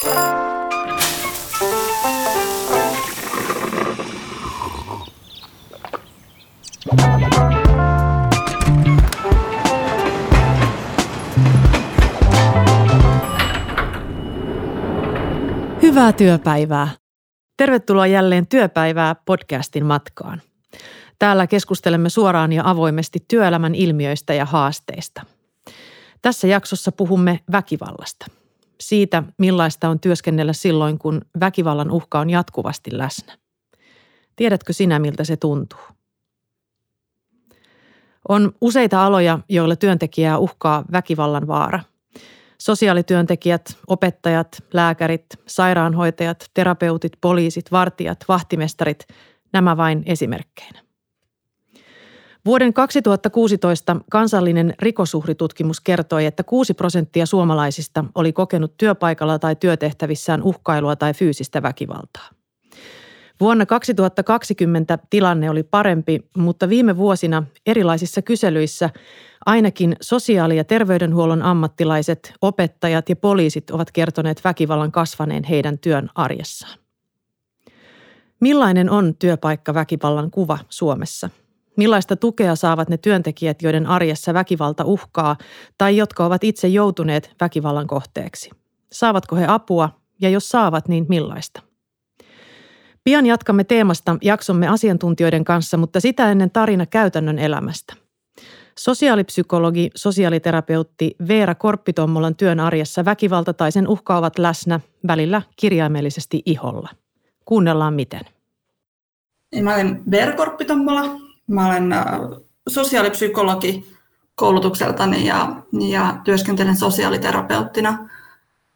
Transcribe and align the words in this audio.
Hyvää 0.00 0.12
työpäivää. 16.16 16.88
Tervetuloa 17.56 18.06
jälleen 18.06 18.46
Työpäivää 18.46 19.14
podcastin 19.14 19.86
matkaan. 19.86 20.42
Täällä 21.18 21.46
keskustelemme 21.46 22.08
suoraan 22.08 22.52
ja 22.52 22.62
avoimesti 22.64 23.18
työelämän 23.28 23.74
ilmiöistä 23.74 24.34
ja 24.34 24.44
haasteista. 24.44 25.22
Tässä 26.22 26.46
jaksossa 26.46 26.92
puhumme 26.92 27.40
väkivallasta. 27.52 28.39
Siitä, 28.80 29.22
millaista 29.38 29.88
on 29.88 30.00
työskennellä 30.00 30.52
silloin, 30.52 30.98
kun 30.98 31.20
väkivallan 31.40 31.90
uhka 31.90 32.20
on 32.20 32.30
jatkuvasti 32.30 32.90
läsnä. 32.98 33.38
Tiedätkö 34.36 34.72
sinä, 34.72 34.98
miltä 34.98 35.24
se 35.24 35.36
tuntuu? 35.36 35.80
On 38.28 38.52
useita 38.60 39.06
aloja, 39.06 39.38
joilla 39.48 39.76
työntekijää 39.76 40.38
uhkaa 40.38 40.84
väkivallan 40.92 41.46
vaara. 41.46 41.80
Sosiaalityöntekijät, 42.58 43.78
opettajat, 43.86 44.62
lääkärit, 44.72 45.26
sairaanhoitajat, 45.46 46.50
terapeutit, 46.54 47.12
poliisit, 47.20 47.72
vartijat, 47.72 48.18
vahtimestarit, 48.28 49.06
nämä 49.52 49.76
vain 49.76 50.02
esimerkkeinä. 50.06 50.89
Vuoden 52.44 52.72
2016 52.72 53.96
kansallinen 54.10 54.74
rikosuhritutkimus 54.78 55.80
kertoi, 55.80 56.26
että 56.26 56.42
6 56.42 56.74
prosenttia 56.74 57.26
suomalaisista 57.26 58.04
oli 58.14 58.32
kokenut 58.32 58.76
työpaikalla 58.76 59.38
tai 59.38 59.56
työtehtävissään 59.56 60.42
uhkailua 60.42 60.96
tai 60.96 61.14
fyysistä 61.14 61.62
väkivaltaa. 61.62 62.28
Vuonna 63.40 63.66
2020 63.66 64.98
tilanne 65.10 65.50
oli 65.50 65.62
parempi, 65.62 66.28
mutta 66.36 66.68
viime 66.68 66.96
vuosina 66.96 67.42
erilaisissa 67.66 68.22
kyselyissä 68.22 68.90
ainakin 69.46 69.96
sosiaali- 70.00 70.56
ja 70.56 70.64
terveydenhuollon 70.64 71.42
ammattilaiset, 71.42 72.32
opettajat 72.42 73.08
ja 73.08 73.16
poliisit 73.16 73.70
ovat 73.70 73.90
kertoneet 73.92 74.44
väkivallan 74.44 74.92
kasvaneen 74.92 75.44
heidän 75.44 75.78
työn 75.78 76.10
arjessaan. 76.14 76.78
Millainen 78.40 78.90
on 78.90 79.14
työpaikka 79.18 79.74
väkivallan 79.74 80.30
kuva 80.30 80.58
Suomessa? 80.68 81.30
Millaista 81.76 82.16
tukea 82.16 82.56
saavat 82.56 82.88
ne 82.88 82.96
työntekijät, 82.96 83.62
joiden 83.62 83.86
arjessa 83.86 84.34
väkivalta 84.34 84.84
uhkaa 84.84 85.36
tai 85.78 85.96
jotka 85.96 86.26
ovat 86.26 86.44
itse 86.44 86.68
joutuneet 86.68 87.34
väkivallan 87.40 87.86
kohteeksi? 87.86 88.50
Saavatko 88.92 89.36
he 89.36 89.44
apua 89.48 89.90
ja 90.20 90.28
jos 90.28 90.48
saavat, 90.48 90.88
niin 90.88 91.06
millaista? 91.08 91.62
Pian 93.04 93.26
jatkamme 93.26 93.64
teemasta 93.64 94.16
jaksomme 94.22 94.68
asiantuntijoiden 94.68 95.44
kanssa, 95.44 95.76
mutta 95.76 96.00
sitä 96.00 96.30
ennen 96.30 96.50
tarina 96.50 96.86
käytännön 96.86 97.38
elämästä. 97.38 97.94
Sosiaalipsykologi, 98.78 99.90
sosiaaliterapeutti 99.94 101.16
Veera 101.28 101.54
Korppitommolan 101.54 102.36
työn 102.36 102.60
arjessa 102.60 103.04
väkivalta 103.04 103.54
tai 103.54 103.72
sen 103.72 103.88
uhka 103.88 104.16
ovat 104.16 104.38
läsnä, 104.38 104.80
välillä 105.06 105.42
kirjaimellisesti 105.56 106.42
iholla. 106.44 106.88
Kuunnellaan 107.44 107.94
miten. 107.94 108.20
Mä 109.62 109.74
olen 109.74 110.02
Veera 110.10 110.36
Korppitommola. 110.36 111.29
Mä 111.50 111.66
olen 111.66 111.92
äh, 111.92 112.04
sosiaalipsykologi 112.68 113.96
koulutukseltani 114.34 115.26
ja, 115.26 115.62
ja 115.88 116.20
työskentelen 116.24 116.76
sosiaaliterapeuttina 116.76 117.98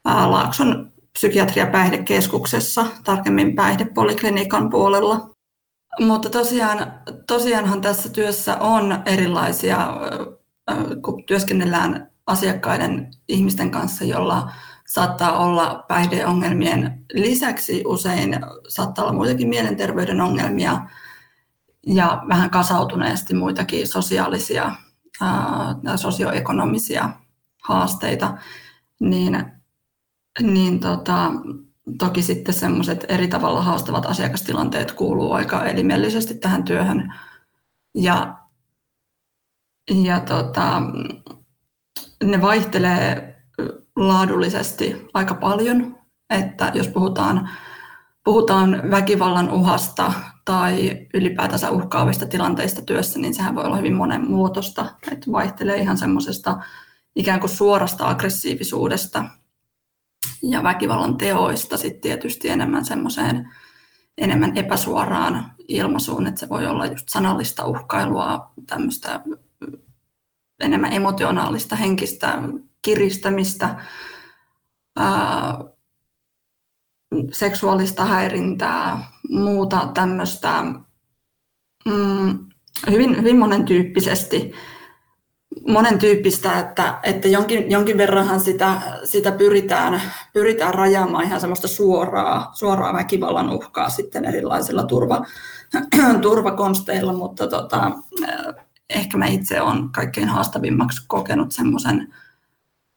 äh, 0.08 0.30
Laakson 0.30 0.92
psykiatria 1.12 1.66
päihdekeskuksessa, 1.66 2.86
tarkemmin 3.04 3.54
päihdepoliklinikan 3.54 4.70
puolella. 4.70 5.30
Mutta 6.00 6.30
tosiaan, 6.30 6.92
tosiaanhan 7.26 7.80
tässä 7.80 8.08
työssä 8.08 8.56
on 8.56 9.02
erilaisia, 9.06 9.88
kun 11.04 11.24
työskennellään 11.24 12.10
asiakkaiden 12.26 13.10
ihmisten 13.28 13.70
kanssa, 13.70 14.04
jolla 14.04 14.52
saattaa 14.86 15.38
olla 15.38 15.84
päihdeongelmien 15.88 17.04
lisäksi 17.12 17.82
usein 17.86 18.40
saattaa 18.68 19.04
olla 19.04 19.14
muitakin 19.14 19.48
mielenterveyden 19.48 20.20
ongelmia 20.20 20.80
ja 21.86 22.22
vähän 22.28 22.50
kasautuneesti 22.50 23.34
muitakin 23.34 23.88
sosiaalisia 23.88 24.72
ja 25.82 25.96
sosioekonomisia 25.96 27.10
haasteita, 27.62 28.38
niin 29.00 29.54
niin 30.40 30.80
tota, 30.80 31.30
toki 31.98 32.22
sitten 32.22 32.54
semmoiset 32.54 33.04
eri 33.08 33.28
tavalla 33.28 33.62
haastavat 33.62 34.06
asiakastilanteet 34.06 34.92
kuuluu 34.92 35.32
aika 35.32 35.64
elimellisesti 35.64 36.34
tähän 36.34 36.64
työhön. 36.64 37.14
Ja, 37.94 38.38
ja 39.90 40.20
tota, 40.20 40.82
ne 42.24 42.40
vaihtelee 42.40 43.36
laadullisesti 43.96 45.08
aika 45.14 45.34
paljon, 45.34 45.98
että 46.30 46.72
jos 46.74 46.88
puhutaan, 46.88 47.50
puhutaan 48.24 48.90
väkivallan 48.90 49.50
uhasta 49.50 50.12
tai 50.44 51.06
ylipäätänsä 51.14 51.70
uhkaavista 51.70 52.26
tilanteista 52.26 52.82
työssä, 52.82 53.18
niin 53.18 53.34
sehän 53.34 53.54
voi 53.54 53.64
olla 53.64 53.76
hyvin 53.76 53.94
monenmuotoista, 53.94 54.86
että 55.12 55.32
vaihtelee 55.32 55.76
ihan 55.76 55.98
semmoisesta 55.98 56.58
ikään 57.16 57.40
kuin 57.40 57.50
suorasta 57.50 58.08
aggressiivisuudesta– 58.08 59.24
ja 60.42 60.62
väkivallan 60.62 61.16
teoista 61.16 61.76
sitten 61.76 62.00
tietysti 62.00 62.48
enemmän 62.48 62.84
semmoiseen 62.84 63.50
enemmän 64.18 64.56
epäsuoraan 64.56 65.52
ilmaisuun, 65.68 66.26
että 66.26 66.40
se 66.40 66.48
voi 66.48 66.66
olla 66.66 66.86
just 66.86 67.08
sanallista 67.08 67.66
uhkailua, 67.66 68.52
tämmöistä 68.66 69.20
enemmän 70.60 70.92
emotionaalista, 70.92 71.76
henkistä 71.76 72.42
kiristämistä, 72.82 73.76
seksuaalista 77.32 78.04
häirintää, 78.04 79.04
muuta 79.30 79.88
tämmöistä 79.94 80.62
mm, 81.84 82.38
hyvin, 82.90 83.16
hyvin 83.18 83.38
monentyyppisesti. 83.38 84.52
Monen 85.68 85.98
tyyppistä, 85.98 86.58
että, 86.58 86.98
että 87.02 87.28
jonkin, 87.28 87.70
jonkin 87.70 87.98
verranhan 87.98 88.40
sitä, 88.40 88.80
sitä 89.04 89.32
pyritään, 89.32 90.02
pyritään 90.32 90.74
rajaamaan 90.74 91.24
ihan 91.24 91.40
semmoista 91.40 91.68
suoraa, 91.68 92.50
suoraa 92.54 92.94
väkivallan 92.94 93.50
uhkaa 93.50 93.88
sitten 93.90 94.24
erilaisilla 94.24 94.82
turva, 94.82 95.26
turvakonsteilla, 96.22 97.12
mutta 97.12 97.46
tota, 97.46 97.90
ehkä 98.90 99.18
mä 99.18 99.26
itse 99.26 99.60
olen 99.60 99.88
kaikkein 99.88 100.28
haastavimmaksi 100.28 101.04
kokenut 101.06 101.52
semmoisen 101.52 102.14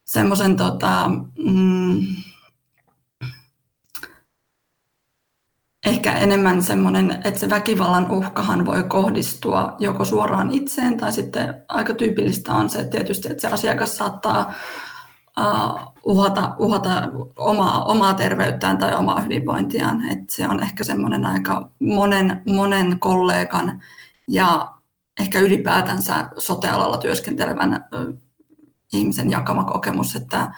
semmoisen 0.07 0.55
tota, 0.55 1.11
mm, 1.37 2.05
ehkä 5.87 6.13
enemmän 6.13 6.63
semmoinen, 6.63 7.11
että 7.23 7.39
se 7.39 7.49
väkivallan 7.49 8.11
uhkahan 8.11 8.65
voi 8.65 8.83
kohdistua 8.83 9.75
joko 9.79 10.05
suoraan 10.05 10.51
itseen 10.51 10.97
tai 10.97 11.11
sitten 11.13 11.63
aika 11.67 11.93
tyypillistä 11.93 12.53
on 12.53 12.69
se 12.69 12.79
että 12.79 12.91
tietysti, 12.91 13.31
että 13.31 13.41
se 13.41 13.47
asiakas 13.47 13.97
saattaa 13.97 14.53
uh, 15.39 15.93
uhata, 16.03 16.55
uhata 16.59 17.09
omaa, 17.35 17.85
omaa 17.85 18.13
terveyttään 18.13 18.77
tai 18.77 18.95
omaa 18.95 19.21
hyvinvointiaan. 19.21 20.09
että 20.09 20.35
se 20.35 20.47
on 20.47 20.63
ehkä 20.63 20.83
semmoinen 20.83 21.25
aika 21.25 21.69
monen, 21.79 22.41
monen 22.45 22.99
kollegan 22.99 23.81
ja 24.27 24.73
ehkä 25.19 25.39
ylipäätänsä 25.39 26.29
sotealalla 26.37 26.97
työskentelevän 26.97 27.85
ihmisen 28.93 29.31
jakama 29.31 29.63
kokemus, 29.63 30.15
että 30.15 30.51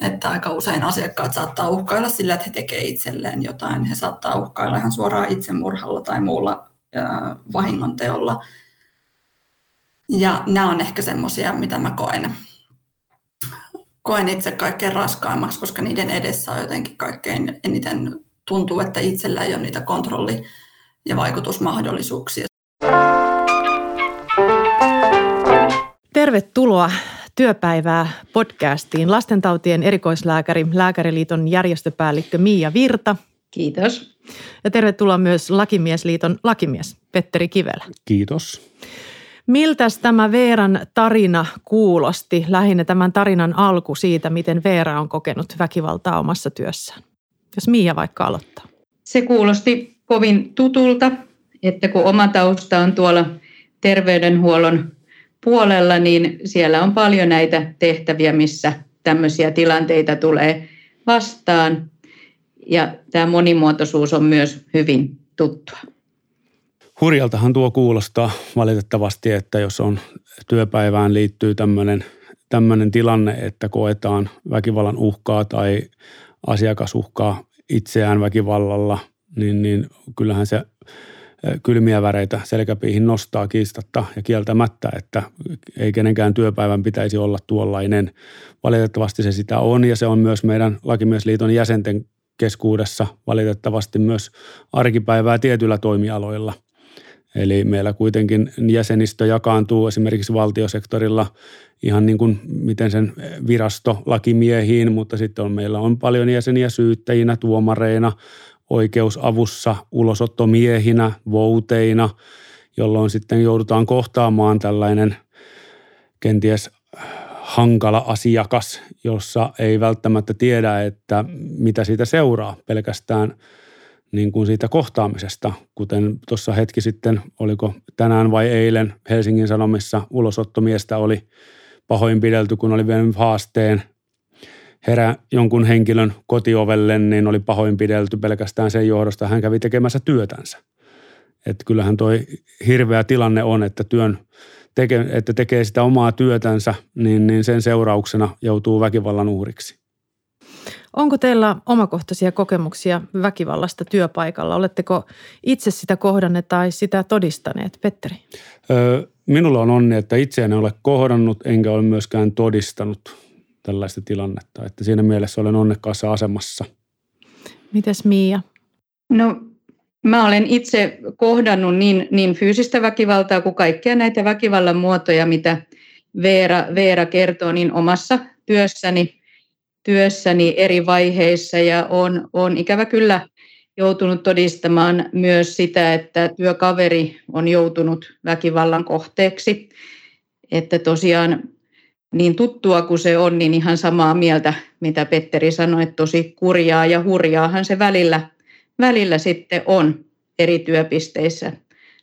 että 0.00 0.28
aika 0.28 0.50
usein 0.50 0.82
asiakkaat 0.82 1.34
saattaa 1.34 1.68
uhkailla 1.68 2.08
sillä, 2.08 2.34
että 2.34 2.46
he 2.46 2.52
tekevät 2.52 2.84
itselleen 2.84 3.42
jotain. 3.42 3.84
He 3.84 3.94
saattaa 3.94 4.34
uhkailla 4.34 4.76
ihan 4.76 4.92
suoraan 4.92 5.32
itsemurhalla 5.32 6.00
tai 6.00 6.20
muulla 6.20 6.70
äh, 6.96 7.36
vahingonteolla. 7.52 8.44
Ja 10.08 10.42
nämä 10.46 10.70
on 10.70 10.80
ehkä 10.80 11.02
semmoisia, 11.02 11.52
mitä 11.52 11.78
mä 11.78 11.90
koen, 11.90 12.36
koen 14.02 14.28
itse 14.28 14.52
kaikkein 14.52 14.92
raskaimmaksi, 14.92 15.60
koska 15.60 15.82
niiden 15.82 16.10
edessä 16.10 16.52
on 16.52 16.60
jotenkin 16.60 16.96
kaikkein 16.96 17.60
eniten 17.64 18.20
tuntuu, 18.48 18.80
että 18.80 19.00
itsellä 19.00 19.44
ei 19.44 19.54
ole 19.54 19.62
niitä 19.62 19.80
kontrolli- 19.80 20.44
ja 21.06 21.16
vaikutusmahdollisuuksia. 21.16 22.46
Tervetuloa 26.12 26.90
työpäivää 27.34 28.08
podcastiin 28.32 29.10
lastentautien 29.10 29.82
erikoislääkäri, 29.82 30.66
Lääkäriliiton 30.72 31.48
järjestöpäällikkö 31.48 32.38
Miia 32.38 32.74
Virta. 32.74 33.16
Kiitos. 33.50 34.18
Ja 34.64 34.70
tervetuloa 34.70 35.18
myös 35.18 35.50
Lakimiesliiton 35.50 36.38
lakimies 36.44 36.96
Petteri 37.12 37.48
Kivelä. 37.48 37.84
Kiitos. 38.04 38.72
Miltä 39.46 39.86
tämä 40.02 40.32
Veeran 40.32 40.80
tarina 40.94 41.46
kuulosti, 41.64 42.44
lähinnä 42.48 42.84
tämän 42.84 43.12
tarinan 43.12 43.58
alku 43.58 43.94
siitä, 43.94 44.30
miten 44.30 44.64
Veera 44.64 45.00
on 45.00 45.08
kokenut 45.08 45.46
väkivaltaa 45.58 46.18
omassa 46.18 46.50
työssään? 46.50 47.02
Jos 47.56 47.68
Miia 47.68 47.96
vaikka 47.96 48.24
aloittaa. 48.24 48.64
Se 49.04 49.22
kuulosti 49.22 49.96
kovin 50.04 50.54
tutulta, 50.54 51.12
että 51.62 51.88
kun 51.88 52.04
oma 52.04 52.28
tausta 52.28 52.78
on 52.78 52.92
tuolla 52.92 53.26
terveydenhuollon 53.80 54.92
puolella, 55.44 55.98
niin 55.98 56.38
siellä 56.44 56.82
on 56.82 56.92
paljon 56.92 57.28
näitä 57.28 57.74
tehtäviä, 57.78 58.32
missä 58.32 58.72
tämmöisiä 59.02 59.50
tilanteita 59.50 60.16
tulee 60.16 60.68
vastaan. 61.06 61.90
Ja 62.66 62.94
tämä 63.10 63.26
monimuotoisuus 63.26 64.12
on 64.12 64.24
myös 64.24 64.66
hyvin 64.74 65.18
tuttua. 65.36 65.78
Hurjaltahan 67.00 67.52
tuo 67.52 67.70
kuulostaa 67.70 68.30
valitettavasti, 68.56 69.30
että 69.32 69.60
jos 69.60 69.80
on 69.80 69.98
työpäivään 70.48 71.14
liittyy 71.14 71.54
tämmöinen, 71.54 72.04
tämmöinen 72.48 72.90
tilanne, 72.90 73.32
että 73.32 73.68
koetaan 73.68 74.30
väkivallan 74.50 74.96
uhkaa 74.96 75.44
tai 75.44 75.82
asiakas 76.46 76.94
uhkaa 76.94 77.44
itseään 77.70 78.20
väkivallalla, 78.20 78.98
niin, 79.36 79.62
niin 79.62 79.86
kyllähän 80.16 80.46
se 80.46 80.62
kylmiä 81.62 82.02
väreitä 82.02 82.40
selkäpiihin 82.44 83.06
nostaa 83.06 83.48
kiistatta 83.48 84.04
ja 84.16 84.22
kieltämättä, 84.22 84.88
että 84.96 85.22
ei 85.76 85.92
kenenkään 85.92 86.34
työpäivän 86.34 86.82
pitäisi 86.82 87.16
olla 87.16 87.38
tuollainen. 87.46 88.10
Valitettavasti 88.62 89.22
se 89.22 89.32
sitä 89.32 89.58
on 89.58 89.84
ja 89.84 89.96
se 89.96 90.06
on 90.06 90.18
myös 90.18 90.44
meidän 90.44 90.78
Lakimiesliiton 90.82 91.54
jäsenten 91.54 92.06
keskuudessa 92.38 93.06
valitettavasti 93.26 93.98
myös 93.98 94.30
arkipäivää 94.72 95.38
tietyillä 95.38 95.78
toimialoilla. 95.78 96.52
Eli 97.34 97.64
meillä 97.64 97.92
kuitenkin 97.92 98.52
jäsenistö 98.68 99.26
jakaantuu 99.26 99.88
esimerkiksi 99.88 100.32
valtiosektorilla 100.32 101.26
ihan 101.82 102.06
niin 102.06 102.18
kuin 102.18 102.40
miten 102.44 102.90
sen 102.90 103.12
virasto 103.46 104.02
lakimiehiin, 104.06 104.92
mutta 104.92 105.16
sitten 105.16 105.44
on, 105.44 105.52
meillä 105.52 105.78
on 105.78 105.98
paljon 105.98 106.28
jäseniä 106.28 106.68
syyttäjinä, 106.68 107.36
tuomareina, 107.36 108.12
oikeusavussa, 108.70 109.76
ulosottomiehinä, 109.90 111.12
vouteina, 111.30 112.10
jolloin 112.76 113.10
sitten 113.10 113.42
joudutaan 113.42 113.86
kohtaamaan 113.86 114.58
tällainen 114.58 115.16
kenties 116.20 116.70
hankala 117.40 118.04
asiakas, 118.06 118.82
jossa 119.04 119.52
ei 119.58 119.80
välttämättä 119.80 120.34
tiedä, 120.34 120.82
että 120.82 121.24
mitä 121.58 121.84
siitä 121.84 122.04
seuraa 122.04 122.56
pelkästään 122.66 123.34
niin 124.12 124.32
kuin 124.32 124.46
siitä 124.46 124.68
kohtaamisesta, 124.68 125.52
kuten 125.74 126.18
tuossa 126.28 126.52
hetki 126.52 126.80
sitten, 126.80 127.20
oliko 127.40 127.74
tänään 127.96 128.30
vai 128.30 128.48
eilen 128.48 128.94
Helsingin 129.10 129.48
Sanomissa 129.48 130.02
ulosottomiestä 130.10 130.98
oli 130.98 131.28
pahoinpidelty, 131.88 132.56
kun 132.56 132.72
oli 132.72 132.86
vienyt 132.86 133.16
haasteen 133.16 133.82
herä 134.86 135.16
jonkun 135.32 135.64
henkilön 135.64 136.12
kotiovelle, 136.26 136.98
niin 136.98 137.26
oli 137.26 137.40
pahoinpidelty 137.40 138.16
pelkästään 138.16 138.70
sen 138.70 138.88
johdosta. 138.88 139.28
Hän 139.28 139.40
kävi 139.40 139.58
tekemässä 139.58 140.00
työtänsä. 140.04 140.58
Että 141.46 141.64
kyllähän 141.64 141.96
toi 141.96 142.26
hirveä 142.66 143.04
tilanne 143.04 143.42
on, 143.42 143.62
että 143.62 143.84
työn 143.84 144.18
teke, 144.74 145.06
että 145.12 145.34
tekee 145.34 145.64
sitä 145.64 145.82
omaa 145.82 146.12
työtänsä, 146.12 146.74
niin, 146.94 147.26
niin 147.26 147.44
sen 147.44 147.62
seurauksena 147.62 148.36
joutuu 148.42 148.80
väkivallan 148.80 149.28
uhriksi. 149.28 149.82
Onko 150.96 151.18
teillä 151.18 151.56
omakohtaisia 151.66 152.32
kokemuksia 152.32 153.00
väkivallasta 153.22 153.84
työpaikalla? 153.84 154.56
Oletteko 154.56 155.04
itse 155.42 155.70
sitä 155.70 155.96
kohdanneet 155.96 156.48
tai 156.48 156.70
sitä 156.70 157.02
todistaneet, 157.02 157.78
Petteri? 157.80 158.16
Öö, 158.70 159.02
minulla 159.26 159.60
on 159.60 159.70
onni, 159.70 159.96
että 159.96 160.16
itse 160.16 160.44
en 160.44 160.52
ole 160.52 160.72
kohdannut 160.82 161.38
enkä 161.46 161.70
ole 161.70 161.82
myöskään 161.82 162.32
todistanut 162.32 163.00
tällaista 163.62 164.00
tilannetta. 164.04 164.66
Että 164.66 164.84
siinä 164.84 165.02
mielessä 165.02 165.40
olen 165.40 165.56
onnekkaassa 165.56 166.12
asemassa. 166.12 166.64
Mites 167.72 168.04
Miia? 168.04 168.40
No 169.08 169.40
mä 170.02 170.26
olen 170.26 170.46
itse 170.46 170.98
kohdannut 171.16 171.76
niin, 171.76 172.08
niin 172.10 172.34
fyysistä 172.34 172.82
väkivaltaa 172.82 173.40
kuin 173.40 173.54
kaikkia 173.54 173.96
näitä 173.96 174.24
väkivallan 174.24 174.76
muotoja, 174.76 175.26
mitä 175.26 175.62
Veera, 176.22 176.64
Veera 176.74 177.06
kertoo 177.06 177.52
niin 177.52 177.72
omassa 177.72 178.18
työssäni, 178.46 179.20
työssäni 179.82 180.54
eri 180.56 180.86
vaiheissa 180.86 181.58
ja 181.58 181.86
on, 181.90 182.28
on 182.32 182.58
ikävä 182.58 182.84
kyllä 182.84 183.28
joutunut 183.76 184.22
todistamaan 184.22 185.08
myös 185.12 185.56
sitä, 185.56 185.94
että 185.94 186.30
työkaveri 186.36 187.20
on 187.32 187.48
joutunut 187.48 188.14
väkivallan 188.24 188.84
kohteeksi. 188.84 189.68
Että 190.50 190.78
tosiaan 190.78 191.42
niin 192.12 192.36
tuttua 192.36 192.82
kuin 192.82 192.98
se 192.98 193.18
on, 193.18 193.38
niin 193.38 193.54
ihan 193.54 193.76
samaa 193.76 194.14
mieltä, 194.14 194.54
mitä 194.80 195.06
Petteri 195.06 195.52
sanoi, 195.52 195.82
että 195.82 195.96
tosi 195.96 196.34
kurjaa 196.38 196.86
ja 196.86 197.02
hurjaahan 197.02 197.64
se 197.64 197.78
välillä, 197.78 198.20
välillä 198.78 199.18
sitten 199.18 199.62
on 199.66 200.04
eri 200.38 200.58
työpisteissä 200.58 201.52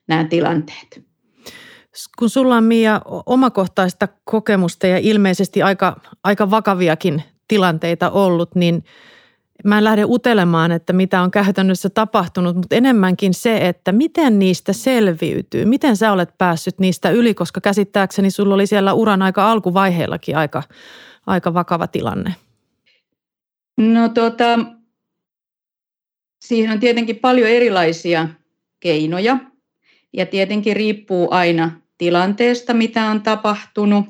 nämä 0.07 0.23
tilanteet. 0.23 1.01
Kun 2.19 2.29
sulla 2.29 2.55
on 2.55 2.63
Mia 2.63 3.01
omakohtaista 3.25 4.07
kokemusta 4.23 4.87
ja 4.87 4.97
ilmeisesti 4.97 5.61
aika, 5.61 6.01
aika 6.23 6.51
vakaviakin 6.51 7.23
tilanteita 7.47 8.09
ollut, 8.09 8.55
niin 8.55 8.83
mä 9.65 9.77
en 9.77 9.83
lähde 9.83 10.05
utelemaan, 10.05 10.71
että 10.71 10.93
mitä 10.93 11.21
on 11.21 11.31
käytännössä 11.31 11.89
tapahtunut, 11.89 12.55
mutta 12.55 12.75
enemmänkin 12.75 13.33
se, 13.33 13.57
että 13.57 13.91
miten 13.91 14.39
niistä 14.39 14.73
selviytyy. 14.73 15.65
Miten 15.65 15.97
sä 15.97 16.11
olet 16.11 16.37
päässyt 16.37 16.79
niistä 16.79 17.09
yli, 17.09 17.33
koska 17.33 17.61
käsittääkseni 17.61 18.31
sulla 18.31 18.53
oli 18.53 18.67
siellä 18.67 18.93
uran 18.93 19.21
aika 19.21 19.51
alkuvaiheellakin 19.51 20.37
aika, 20.37 20.63
aika 21.27 21.53
vakava 21.53 21.87
tilanne. 21.87 22.35
No 23.77 24.09
tota, 24.09 24.59
siihen 26.39 26.71
on 26.71 26.79
tietenkin 26.79 27.15
paljon 27.15 27.49
erilaisia 27.49 28.27
keinoja 28.79 29.37
ja 30.13 30.25
tietenkin 30.25 30.75
riippuu 30.75 31.27
aina 31.31 31.71
tilanteesta, 31.97 32.73
mitä 32.73 33.05
on 33.05 33.21
tapahtunut. 33.21 34.05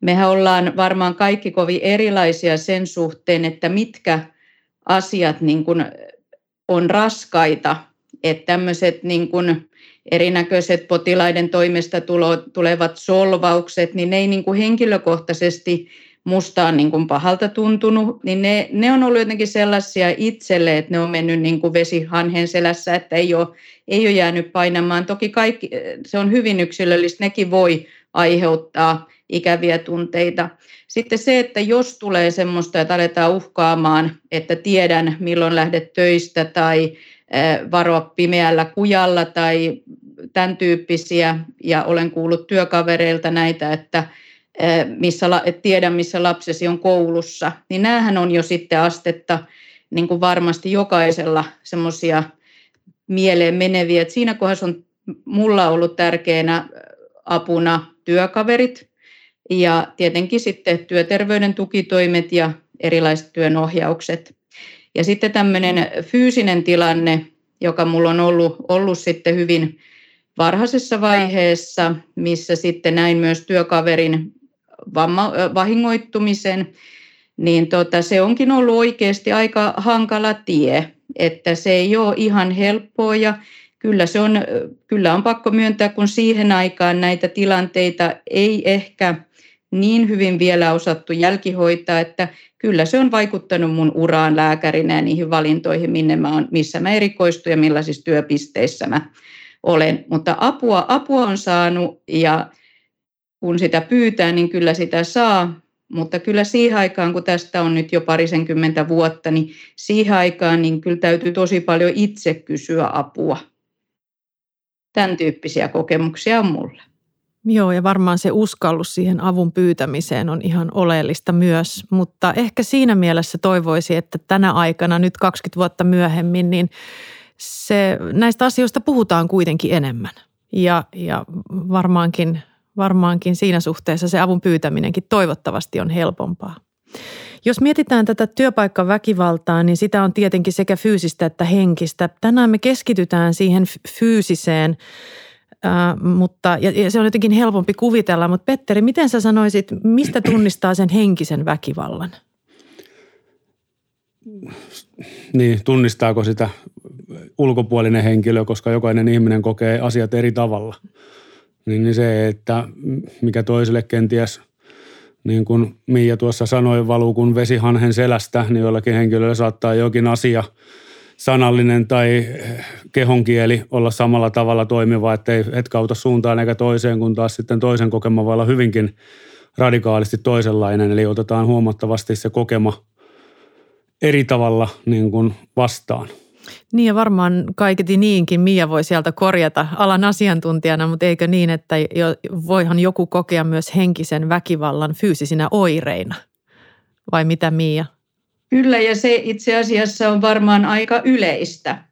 Mehän 0.00 0.28
ollaan 0.28 0.72
varmaan 0.76 1.14
kaikki 1.14 1.50
kovin 1.50 1.80
erilaisia 1.82 2.56
sen 2.56 2.86
suhteen, 2.86 3.44
että 3.44 3.68
mitkä– 3.68 4.18
asiat 4.86 5.40
niin 5.40 5.64
kuin 5.64 5.84
on 6.68 6.90
raskaita, 6.90 7.76
että 8.22 8.46
tämmöiset 8.46 9.02
niin 9.02 9.28
kuin 9.28 9.70
erinäköiset 10.10 10.88
potilaiden 10.88 11.48
toimesta 11.48 12.00
tulo, 12.00 12.36
tulevat 12.36 12.96
solvaukset, 12.96 13.94
niin 13.94 14.10
ne 14.10 14.16
ei 14.16 14.26
niin 14.26 14.44
kuin 14.44 14.58
henkilökohtaisesti 14.58 15.88
musta 16.24 16.66
on 16.66 16.76
niin 16.76 16.90
kuin 16.90 17.06
pahalta 17.06 17.48
tuntunut, 17.48 18.24
niin 18.24 18.42
ne, 18.42 18.68
ne 18.72 18.92
on 18.92 19.02
ollut 19.02 19.18
jotenkin 19.18 19.48
sellaisia 19.48 20.14
itselle, 20.16 20.78
että 20.78 20.90
ne 20.90 21.00
on 21.00 21.10
mennyt 21.10 21.40
niin 21.40 21.60
kuin 21.60 21.72
vesihanhen 21.72 22.48
selässä, 22.48 22.94
että 22.94 23.16
ei 23.16 23.34
ole, 23.34 23.46
ei 23.88 24.06
ole 24.06 24.10
jäänyt 24.10 24.52
painamaan. 24.52 25.06
Toki 25.06 25.28
kaikki, 25.28 25.70
se 26.06 26.18
on 26.18 26.30
hyvin 26.30 26.60
yksilöllistä, 26.60 27.24
nekin 27.24 27.50
voi 27.50 27.86
aiheuttaa 28.14 29.08
ikäviä 29.32 29.78
tunteita. 29.78 30.48
Sitten 30.88 31.18
se, 31.18 31.38
että 31.38 31.60
jos 31.60 31.98
tulee 31.98 32.30
semmoista, 32.30 32.80
että 32.80 32.94
aletaan 32.94 33.32
uhkaamaan, 33.32 34.12
että 34.30 34.56
tiedän 34.56 35.16
milloin 35.20 35.56
lähdet 35.56 35.92
töistä 35.92 36.44
tai 36.44 36.92
varoa 37.70 38.00
pimeällä 38.00 38.64
kujalla 38.64 39.24
tai 39.24 39.82
tämän 40.32 40.56
tyyppisiä, 40.56 41.38
ja 41.64 41.84
olen 41.84 42.10
kuullut 42.10 42.46
työkavereilta 42.46 43.30
näitä, 43.30 43.72
että 43.72 44.04
missä, 44.98 45.26
et 45.44 45.62
tiedän, 45.62 45.92
missä 45.92 46.22
lapsesi 46.22 46.68
on 46.68 46.78
koulussa, 46.78 47.52
niin 47.68 47.82
näähän 47.82 48.18
on 48.18 48.30
jo 48.30 48.42
sitten 48.42 48.80
astetta 48.80 49.38
niin 49.90 50.08
kuin 50.08 50.20
varmasti 50.20 50.72
jokaisella 50.72 51.44
semmoisia 51.62 52.22
mieleen 53.06 53.54
meneviä. 53.54 54.02
Et 54.02 54.10
siinä 54.10 54.34
kohdassa 54.34 54.66
on 54.66 54.84
mulla 55.24 55.68
ollut 55.68 55.96
tärkeänä 55.96 56.68
apuna 57.24 57.94
työkaverit, 58.04 58.89
ja 59.50 59.88
tietenkin 59.96 60.40
sitten 60.40 60.78
työterveyden 60.78 61.54
tukitoimet 61.54 62.32
ja 62.32 62.52
erilaiset 62.80 63.32
työnohjaukset. 63.32 64.36
Ja 64.94 65.04
sitten 65.04 65.32
tämmöinen 65.32 65.90
fyysinen 66.02 66.64
tilanne, 66.64 67.26
joka 67.60 67.84
mulla 67.84 68.10
on 68.10 68.20
ollut, 68.20 68.56
ollut 68.68 68.98
sitten 68.98 69.36
hyvin 69.36 69.78
varhaisessa 70.38 71.00
vaiheessa, 71.00 71.94
missä 72.14 72.56
sitten 72.56 72.94
näin 72.94 73.16
myös 73.16 73.46
työkaverin 73.46 74.32
vamma, 74.94 75.32
vahingoittumisen, 75.54 76.72
niin 77.36 77.68
tota, 77.68 78.02
se 78.02 78.22
onkin 78.22 78.50
ollut 78.50 78.76
oikeasti 78.76 79.32
aika 79.32 79.74
hankala 79.76 80.34
tie, 80.34 80.90
että 81.16 81.54
se 81.54 81.72
ei 81.72 81.96
ole 81.96 82.14
ihan 82.16 82.50
helppoa 82.50 83.16
ja 83.16 83.34
kyllä, 83.78 84.06
se 84.06 84.20
on, 84.20 84.38
kyllä 84.86 85.14
on 85.14 85.22
pakko 85.22 85.50
myöntää, 85.50 85.88
kun 85.88 86.08
siihen 86.08 86.52
aikaan 86.52 87.00
näitä 87.00 87.28
tilanteita 87.28 88.16
ei 88.30 88.62
ehkä– 88.70 89.14
niin 89.70 90.08
hyvin 90.08 90.38
vielä 90.38 90.72
osattu 90.72 91.12
jälkihoitaa, 91.12 92.00
että 92.00 92.28
kyllä 92.58 92.84
se 92.84 92.98
on 92.98 93.10
vaikuttanut 93.10 93.74
mun 93.74 93.92
uraan 93.94 94.36
lääkärinä 94.36 94.94
ja 94.94 95.02
niihin 95.02 95.30
valintoihin, 95.30 95.90
minne 95.90 96.16
mä 96.16 96.28
on, 96.28 96.48
missä 96.50 96.80
mä 96.80 96.92
erikoistun 96.92 97.50
ja 97.50 97.56
millaisissa 97.56 98.04
työpisteissä 98.04 98.86
mä 98.86 99.10
olen. 99.62 100.04
Mutta 100.10 100.36
apua, 100.38 100.84
apua 100.88 101.26
on 101.26 101.38
saanut 101.38 102.02
ja 102.08 102.50
kun 103.40 103.58
sitä 103.58 103.80
pyytää, 103.80 104.32
niin 104.32 104.48
kyllä 104.48 104.74
sitä 104.74 105.04
saa. 105.04 105.60
Mutta 105.92 106.18
kyllä 106.18 106.44
siihen 106.44 106.78
aikaan, 106.78 107.12
kun 107.12 107.24
tästä 107.24 107.62
on 107.62 107.74
nyt 107.74 107.92
jo 107.92 108.00
parisenkymmentä 108.00 108.88
vuotta, 108.88 109.30
niin 109.30 109.50
siihen 109.76 110.14
aikaan 110.14 110.62
niin 110.62 110.80
kyllä 110.80 110.96
täytyy 110.96 111.32
tosi 111.32 111.60
paljon 111.60 111.92
itse 111.94 112.34
kysyä 112.34 112.90
apua. 112.92 113.38
Tämän 114.92 115.16
tyyppisiä 115.16 115.68
kokemuksia 115.68 116.38
on 116.38 116.46
mulle. 116.46 116.89
Joo, 117.44 117.72
ja 117.72 117.82
varmaan 117.82 118.18
se 118.18 118.30
uskallus 118.32 118.94
siihen 118.94 119.20
avun 119.20 119.52
pyytämiseen 119.52 120.28
on 120.28 120.40
ihan 120.42 120.68
oleellista 120.74 121.32
myös, 121.32 121.84
mutta 121.90 122.32
ehkä 122.32 122.62
siinä 122.62 122.94
mielessä 122.94 123.38
toivoisi, 123.38 123.96
että 123.96 124.18
tänä 124.28 124.52
aikana, 124.52 124.98
nyt 124.98 125.16
20 125.16 125.56
vuotta 125.56 125.84
myöhemmin, 125.84 126.50
niin 126.50 126.70
se, 127.36 127.98
näistä 128.12 128.44
asioista 128.44 128.80
puhutaan 128.80 129.28
kuitenkin 129.28 129.74
enemmän. 129.74 130.12
Ja, 130.52 130.84
ja 130.94 131.24
varmaankin, 131.50 132.42
varmaankin 132.76 133.36
siinä 133.36 133.60
suhteessa 133.60 134.08
se 134.08 134.20
avun 134.20 134.40
pyytäminenkin 134.40 135.04
toivottavasti 135.08 135.80
on 135.80 135.90
helpompaa. 135.90 136.56
Jos 137.44 137.60
mietitään 137.60 138.04
tätä 138.04 138.26
työpaikkaväkivaltaa, 138.26 139.62
niin 139.62 139.76
sitä 139.76 140.02
on 140.02 140.12
tietenkin 140.12 140.52
sekä 140.52 140.76
fyysistä 140.76 141.26
että 141.26 141.44
henkistä. 141.44 142.08
Tänään 142.20 142.50
me 142.50 142.58
keskitytään 142.58 143.34
siihen 143.34 143.64
fyysiseen 143.98 144.76
Äh, 145.66 146.02
mutta, 146.02 146.58
ja, 146.60 146.70
ja 146.70 146.90
se 146.90 146.98
on 146.98 147.04
jotenkin 147.04 147.32
helpompi 147.32 147.74
kuvitella, 147.74 148.28
mutta 148.28 148.44
Petteri, 148.44 148.82
miten 148.82 149.08
sä 149.08 149.20
sanoisit, 149.20 149.72
mistä 149.84 150.20
tunnistaa 150.20 150.74
sen 150.74 150.88
henkisen 150.88 151.44
väkivallan? 151.44 152.10
Niin, 155.32 155.60
tunnistaako 155.64 156.24
sitä 156.24 156.48
ulkopuolinen 157.38 158.02
henkilö, 158.02 158.44
koska 158.44 158.70
jokainen 158.70 159.08
ihminen 159.08 159.42
kokee 159.42 159.80
asiat 159.80 160.14
eri 160.14 160.32
tavalla. 160.32 160.76
Niin, 161.66 161.82
niin 161.82 161.94
se, 161.94 162.28
että 162.28 162.68
mikä 163.22 163.42
toiselle 163.42 163.82
kenties, 163.82 164.40
niin 165.24 165.44
kuin 165.44 165.74
Miia 165.86 166.16
tuossa 166.16 166.46
sanoi, 166.46 166.86
valuu 166.86 167.14
kuin 167.14 167.34
vesihanhen 167.34 167.92
selästä, 167.92 168.46
niin 168.48 168.62
jollakin 168.62 168.94
henkilöllä 168.94 169.34
saattaa 169.34 169.74
jokin 169.74 170.06
asia– 170.06 170.44
sanallinen 171.20 171.88
tai 171.88 172.16
eh, 172.16 172.66
kehonkieli 172.92 173.64
olla 173.70 173.90
samalla 173.90 174.30
tavalla 174.30 174.66
toimiva, 174.66 175.14
ettei 175.14 175.44
hetkauta 175.54 175.94
suuntaan 175.94 176.38
eikä 176.38 176.54
toiseen, 176.54 176.98
kun 176.98 177.14
taas 177.14 177.36
sitten 177.36 177.60
toisen 177.60 177.90
kokema 177.90 178.24
voi 178.24 178.32
olla 178.32 178.44
hyvinkin 178.44 178.96
radikaalisti 179.58 180.18
toisenlainen. 180.18 180.90
Eli 180.90 181.06
otetaan 181.06 181.46
huomattavasti 181.46 182.16
se 182.16 182.30
kokema 182.30 182.84
eri 184.02 184.24
tavalla 184.24 184.68
niin 184.86 185.10
kuin 185.10 185.34
vastaan. 185.56 186.08
Niin 186.72 186.86
ja 186.86 186.94
varmaan 186.94 187.44
kaiketi 187.56 187.96
niinkin 187.96 188.40
Mia 188.40 188.68
voi 188.68 188.84
sieltä 188.84 189.12
korjata 189.12 189.66
alan 189.76 190.04
asiantuntijana, 190.04 190.86
mutta 190.86 191.06
eikö 191.06 191.26
niin, 191.26 191.50
että 191.50 191.78
jo, 191.78 192.14
voihan 192.46 192.78
joku 192.78 193.06
kokea 193.06 193.44
myös 193.44 193.76
henkisen 193.76 194.28
väkivallan 194.28 194.94
fyysisinä 194.94 195.48
oireina? 195.50 196.14
Vai 197.12 197.24
mitä 197.24 197.50
Mia? 197.50 197.84
Kyllä, 198.50 198.78
ja 198.78 198.94
se 198.94 199.20
itse 199.24 199.56
asiassa 199.56 200.08
on 200.08 200.20
varmaan 200.20 200.64
aika 200.64 201.02
yleistä. 201.04 201.84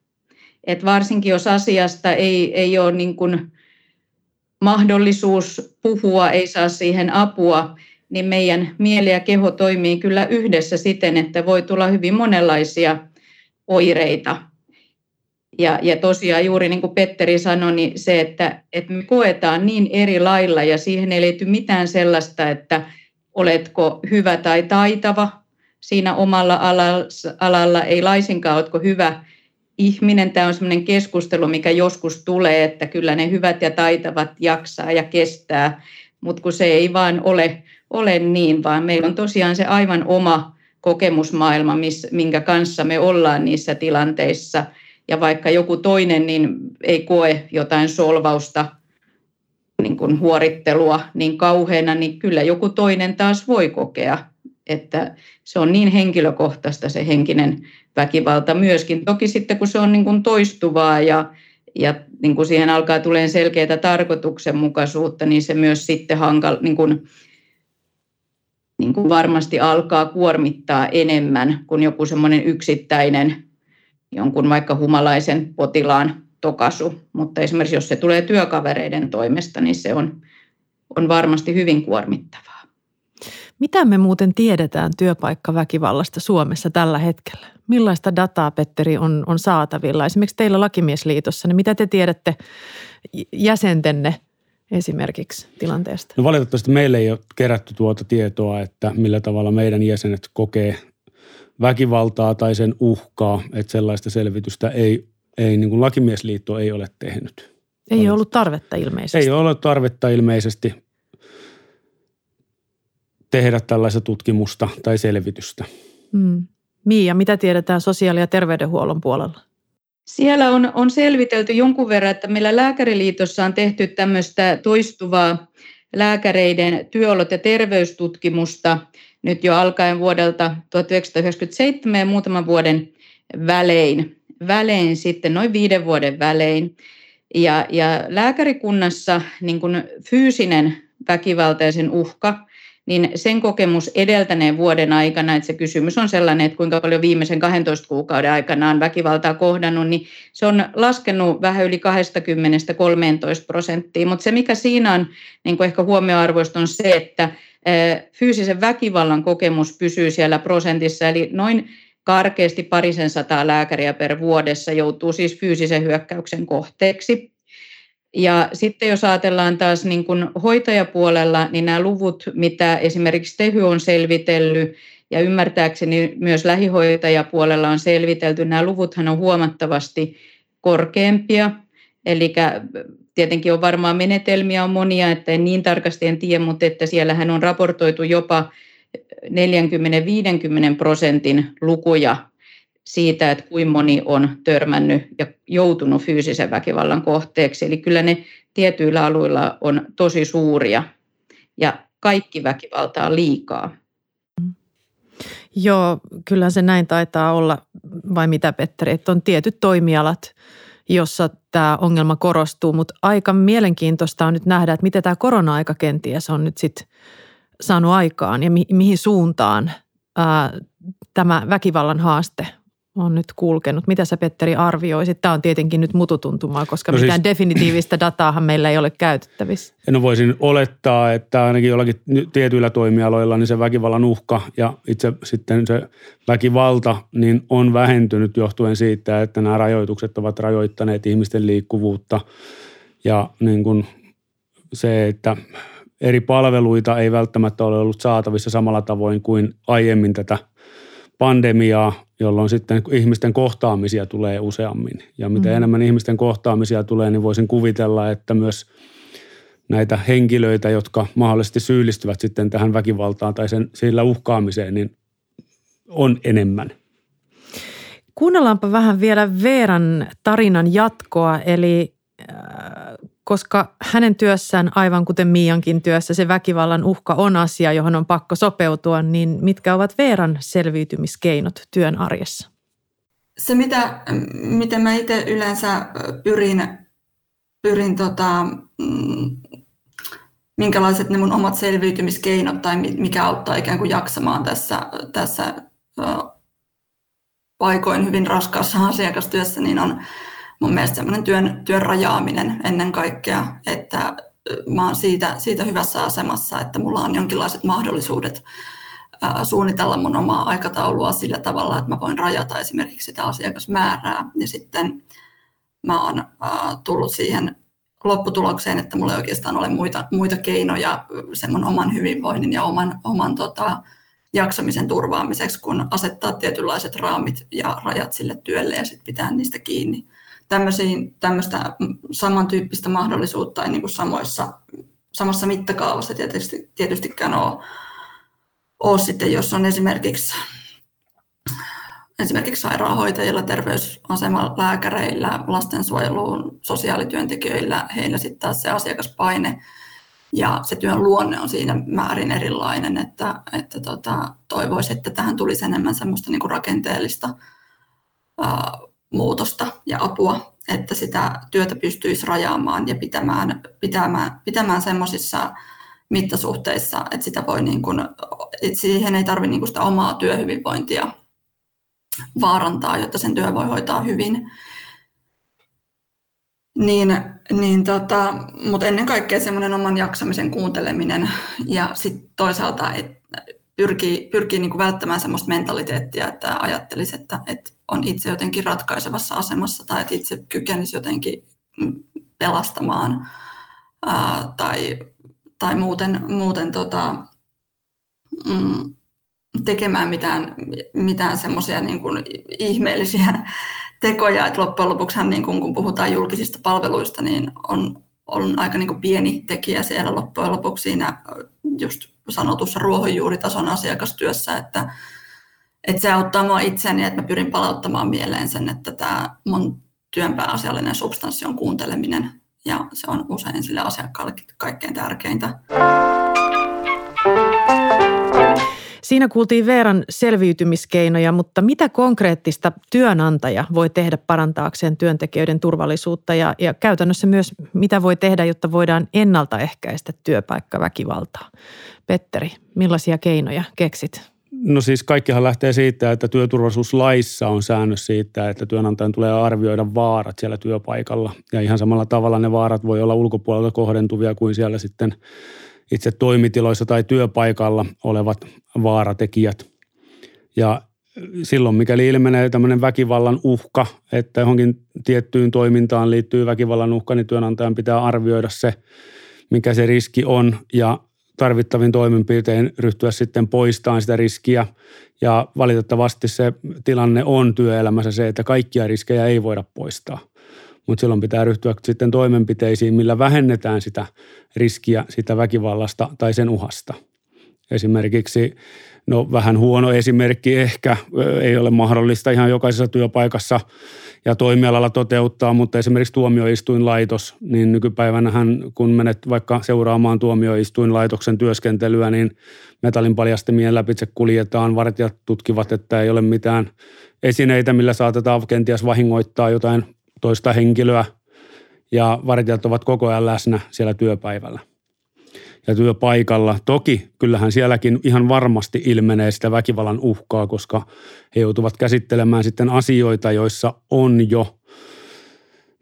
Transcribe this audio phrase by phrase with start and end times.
[0.64, 3.52] Et varsinkin jos asiasta ei, ei ole niin kuin
[4.64, 7.74] mahdollisuus puhua, ei saa siihen apua,
[8.08, 12.98] niin meidän mieli ja keho toimii kyllä yhdessä siten, että voi tulla hyvin monenlaisia
[13.66, 14.42] oireita.
[15.58, 19.88] Ja, ja tosiaan juuri niin kuin Petteri sanoi, niin se, että, että me koetaan niin
[19.92, 22.82] eri lailla ja siihen ei liity mitään sellaista, että
[23.34, 25.47] oletko hyvä tai taitava,
[25.80, 26.60] siinä omalla
[27.40, 29.24] alalla, ei laisinkaan, oletko hyvä
[29.78, 30.30] ihminen.
[30.30, 35.02] Tämä on sellainen keskustelu, mikä joskus tulee, että kyllä ne hyvät ja taitavat jaksaa ja
[35.02, 35.82] kestää,
[36.20, 40.56] mutta kun se ei vaan ole, ole niin, vaan meillä on tosiaan se aivan oma
[40.80, 41.76] kokemusmaailma,
[42.10, 44.64] minkä kanssa me ollaan niissä tilanteissa.
[45.08, 48.66] Ja vaikka joku toinen niin ei koe jotain solvausta,
[49.82, 54.18] niin kuin huorittelua niin kauheana, niin kyllä joku toinen taas voi kokea
[54.68, 59.04] että se on niin henkilökohtaista se henkinen väkivalta myöskin.
[59.04, 61.32] Toki sitten kun se on niin kuin toistuvaa ja,
[61.74, 67.04] ja niin kuin siihen alkaa tulee selkeää tarkoituksenmukaisuutta, niin se myös sitten hankal, niin kuin,
[68.78, 73.48] niin kuin varmasti alkaa kuormittaa enemmän kuin joku semmoinen yksittäinen
[74.12, 76.94] jonkun vaikka humalaisen potilaan tokasu.
[77.12, 80.20] Mutta esimerkiksi jos se tulee työkavereiden toimesta, niin se on,
[80.96, 82.57] on varmasti hyvin kuormittavaa.
[83.58, 87.46] Mitä me muuten tiedetään työpaikkaväkivallasta Suomessa tällä hetkellä?
[87.68, 90.06] Millaista dataa, Petteri, on, on saatavilla?
[90.06, 92.36] Esimerkiksi teillä Lakimiesliitossa, niin mitä te tiedätte
[93.32, 94.14] jäsentenne
[94.70, 96.14] esimerkiksi tilanteesta?
[96.16, 100.76] No valitettavasti meille ei ole kerätty tuota tietoa, että millä tavalla meidän jäsenet kokee
[101.60, 107.58] väkivaltaa tai sen uhkaa, että sellaista selvitystä ei, ei niin kuin Lakimiesliitto ei ole tehnyt.
[107.90, 109.18] Ei ole ollut tarvetta ilmeisesti.
[109.18, 110.87] Ei ole ollut tarvetta ilmeisesti
[113.30, 115.64] tehdä tällaista tutkimusta tai selvitystä.
[116.12, 116.46] Mm.
[116.84, 119.40] Miia, mitä tiedetään sosiaali- ja terveydenhuollon puolella?
[120.04, 125.46] Siellä on, on selvitelty jonkun verran, että meillä Lääkäriliitossa on tehty tämmöistä toistuvaa
[125.96, 128.78] lääkäreiden työolot- ja terveystutkimusta
[129.22, 132.92] nyt jo alkaen vuodelta 1997 ja muutaman vuoden
[133.46, 134.16] välein,
[134.46, 136.76] välein sitten noin viiden vuoden välein.
[137.34, 140.76] Ja, ja lääkärikunnassa niin kuin fyysinen
[141.08, 142.47] väkivaltaisen uhka
[142.88, 147.40] niin sen kokemus edeltäneen vuoden aikana, että se kysymys on sellainen, että kuinka paljon viimeisen
[147.40, 151.80] 12 kuukauden aikana on väkivaltaa kohdannut, niin se on laskenut vähän yli
[153.40, 154.06] 20-13 prosenttia.
[154.06, 155.06] Mutta se, mikä siinä on
[155.44, 157.30] niin kuin ehkä huomioarvoista, on se, että
[158.12, 161.68] fyysisen väkivallan kokemus pysyy siellä prosentissa, eli noin
[162.04, 167.37] karkeasti parisen sataa lääkäriä per vuodessa joutuu siis fyysisen hyökkäyksen kohteeksi.
[168.16, 173.80] Ja sitten jos ajatellaan taas niin kuin hoitajapuolella, niin nämä luvut, mitä esimerkiksi Tehy on
[173.80, 174.74] selvitellyt,
[175.10, 180.16] ja ymmärtääkseni myös lähihoitajapuolella on selvitelty, nämä luvuthan on huomattavasti
[180.60, 181.50] korkeampia.
[182.06, 182.32] Eli
[183.14, 187.30] tietenkin on varmaan menetelmiä on monia, että en niin tarkasti en tiedä, mutta että siellähän
[187.30, 188.52] on raportoitu jopa
[189.26, 189.28] 40-50
[190.78, 192.16] prosentin lukuja
[192.88, 197.64] siitä, että kuinka moni on törmännyt ja joutunut fyysisen väkivallan kohteeksi.
[197.66, 200.82] Eli kyllä ne tietyillä alueilla on tosi suuria
[201.56, 203.76] ja kaikki väkivalta on liikaa.
[205.56, 207.58] Joo, kyllä se näin taitaa olla,
[208.14, 210.34] vai mitä Petteri, että on tietyt toimialat,
[210.88, 216.30] jossa tämä ongelma korostuu, mutta aika mielenkiintoista on nyt nähdä, että miten tämä korona-aika kenties
[216.30, 216.86] on nyt sitten
[217.60, 219.70] saanut aikaan ja mi- mihin suuntaan
[220.16, 220.52] ää,
[221.14, 222.46] tämä väkivallan haaste
[223.04, 223.86] on nyt kulkenut.
[223.86, 225.20] Mitä sä Petteri arvioisit?
[225.20, 229.74] Tämä on tietenkin nyt mututuntumaa, koska no mitään siis, definitiivistä dataahan meillä ei ole käytettävissä.
[229.90, 231.94] No voisin olettaa, että ainakin jollakin
[232.32, 235.88] tietyillä toimialoilla niin se väkivallan uhka ja itse sitten se
[236.28, 242.20] väkivalta niin on vähentynyt johtuen siitä, että nämä rajoitukset ovat rajoittaneet ihmisten liikkuvuutta
[243.04, 243.86] ja niin kuin
[244.72, 245.36] se, että
[246.00, 250.38] eri palveluita ei välttämättä ole ollut saatavissa samalla tavoin kuin aiemmin tätä
[251.18, 255.02] pandemiaa, jolloin sitten ihmisten kohtaamisia tulee useammin.
[255.18, 255.54] Ja mitä mm.
[255.54, 258.66] enemmän ihmisten kohtaamisia tulee, niin voisin kuvitella, että myös
[259.68, 264.96] näitä henkilöitä, jotka mahdollisesti syyllistyvät sitten tähän väkivaltaan tai sen, sillä uhkaamiseen, niin
[265.88, 266.70] on enemmän.
[268.14, 271.94] Kuunnellaanpa vähän vielä Veeran tarinan jatkoa, eli
[272.30, 272.36] äh,
[273.28, 278.34] koska hänen työssään, aivan kuten Miankin työssä, se väkivallan uhka on asia, johon on pakko
[278.34, 282.50] sopeutua, niin mitkä ovat Veeran selviytymiskeinot työn arjessa?
[283.38, 284.00] Se, mitä,
[284.32, 285.86] miten mä itse yleensä
[286.24, 286.68] pyrin,
[287.62, 288.44] pyrin tota,
[288.78, 289.36] mm,
[290.56, 294.80] minkälaiset ne mun omat selviytymiskeinot tai mikä auttaa ikään kuin jaksamaan tässä,
[295.12, 295.54] tässä
[297.58, 300.02] paikoin hyvin raskaassa asiakastyössä, niin on
[300.60, 304.16] mun mielestä semmoinen työn, työn rajaaminen ennen kaikkea, että
[304.68, 308.44] mä oon siitä, siitä hyvässä asemassa, että mulla on jonkinlaiset mahdollisuudet
[309.42, 314.30] suunnitella mun omaa aikataulua sillä tavalla, että mä voin rajata esimerkiksi sitä asiakasmäärää.
[314.34, 315.02] Ja sitten
[315.86, 316.24] mä oon
[316.84, 317.56] tullut siihen
[318.04, 323.34] lopputulokseen, että mulla ei oikeastaan ole muita, muita keinoja sen oman hyvinvoinnin ja oman, oman
[323.34, 323.82] tota,
[324.32, 330.06] jaksamisen turvaamiseksi, kun asettaa tietynlaiset raamit ja rajat sille työlle ja sitten pitää niistä kiinni
[331.20, 331.76] tämmöistä
[332.10, 334.52] samantyyppistä mahdollisuutta ei niin kuin samoissa,
[335.12, 337.64] samassa mittakaavassa tietysti, tietystikään ole,
[338.80, 340.34] ole sitten, jos on esimerkiksi
[342.18, 349.62] esimerkiksi sairaanhoitajilla, terveysasemalääkäreillä, lastensuojeluun, sosiaalityöntekijöillä, heillä sitten taas se asiakaspaine
[350.32, 355.64] ja se työn luonne on siinä määrin erilainen, että, että tota, toivoisi, että tähän tulisi
[355.64, 357.28] enemmän semmoista niin kuin rakenteellista
[359.12, 365.54] muutosta ja apua, että sitä työtä pystyisi rajaamaan ja pitämään, pitämään, pitämään semmoisissa
[366.10, 368.00] mittasuhteissa, että sitä voi niin kuin,
[368.62, 371.12] että siihen ei tarvitse niin sitä omaa työhyvinvointia
[372.40, 374.50] vaarantaa, jotta sen työ voi hoitaa hyvin.
[376.78, 377.16] Niin,
[377.50, 378.34] niin tota,
[378.70, 381.30] mutta ennen kaikkea semmoinen oman jaksamisen kuunteleminen
[381.66, 383.18] ja sitten toisaalta, että
[383.76, 389.34] pyrkii, pyrkii niin kuin välttämään semmoista mentaliteettia, että ajattelisi, että, että on itse jotenkin ratkaisevassa
[389.34, 391.44] asemassa tai että itse kykenisi jotenkin
[392.38, 393.28] pelastamaan
[394.06, 394.98] ää, tai,
[395.58, 397.14] tai muuten, muuten tota,
[398.46, 398.94] mm,
[399.64, 400.54] tekemään mitään,
[400.94, 402.00] mitään semmoisia niin
[402.58, 403.46] ihmeellisiä
[404.00, 404.46] tekoja.
[404.46, 409.44] Että loppujen lopuksi niin kun puhutaan julkisista palveluista, niin on, on aika niin kuin pieni
[409.46, 411.22] tekijä siellä loppujen lopuksi siinä
[411.78, 414.92] just sanotussa ruohonjuuritason asiakastyössä, että,
[415.86, 419.82] että se auttaa mua itseni, että mä pyrin palauttamaan mieleen sen, että tämä mun
[420.14, 422.30] työn pääasiallinen substanssi on kuunteleminen
[422.64, 425.58] ja se on usein sille asiakkaalle kaikkein tärkeintä.
[429.02, 436.74] Siinä kuultiin Veeran selviytymiskeinoja, mutta mitä konkreettista työnantaja voi tehdä parantaakseen työntekijöiden turvallisuutta ja, ja
[436.74, 441.50] käytännössä myös mitä voi tehdä, jotta voidaan ennaltaehkäistä työpaikkaväkivaltaa?
[442.06, 444.37] Petteri, millaisia keinoja keksit?
[444.52, 450.38] No siis kaikkihan lähtee siitä, että työturvallisuuslaissa on säännös siitä, että työnantajan tulee arvioida vaarat
[450.38, 451.32] siellä työpaikalla.
[451.52, 455.14] Ja ihan samalla tavalla ne vaarat voi olla ulkopuolelta kohdentuvia kuin siellä sitten
[455.92, 458.46] itse toimitiloissa tai työpaikalla olevat
[458.82, 459.70] vaaratekijät.
[460.56, 460.82] Ja
[461.42, 467.74] silloin, mikäli ilmenee tämmöinen väkivallan uhka, että johonkin tiettyyn toimintaan liittyy väkivallan uhka, niin työnantajan
[467.74, 468.74] pitää arvioida se,
[469.50, 471.00] mikä se riski on ja
[471.38, 474.66] tarvittavin toimenpiteen ryhtyä sitten poistamaan sitä riskiä.
[475.20, 476.52] Ja valitettavasti se
[476.84, 480.18] tilanne on työelämässä se, että kaikkia riskejä ei voida poistaa.
[480.86, 484.06] Mutta silloin pitää ryhtyä sitten toimenpiteisiin, millä vähennetään sitä
[484.56, 486.94] riskiä sitä väkivallasta tai sen uhasta.
[487.70, 488.54] Esimerkiksi
[489.08, 490.96] No vähän huono esimerkki ehkä,
[491.40, 493.60] ei ole mahdollista ihan jokaisessa työpaikassa
[494.24, 502.36] ja toimialalla toteuttaa, mutta esimerkiksi tuomioistuinlaitos, niin nykypäivänähän kun menet vaikka seuraamaan tuomioistuinlaitoksen työskentelyä, niin
[502.82, 506.70] metallin paljastimien läpitse kuljetaan, vartijat tutkivat, että ei ole mitään
[507.22, 509.84] esineitä, millä saatetaan kenties vahingoittaa jotain
[510.20, 511.04] toista henkilöä.
[511.92, 514.67] Ja vartijat ovat koko ajan läsnä siellä työpäivällä
[515.68, 516.58] ja työpaikalla.
[516.64, 520.86] Toki kyllähän sielläkin ihan varmasti ilmenee sitä väkivallan uhkaa, koska
[521.36, 524.58] he joutuvat käsittelemään sitten asioita, joissa on jo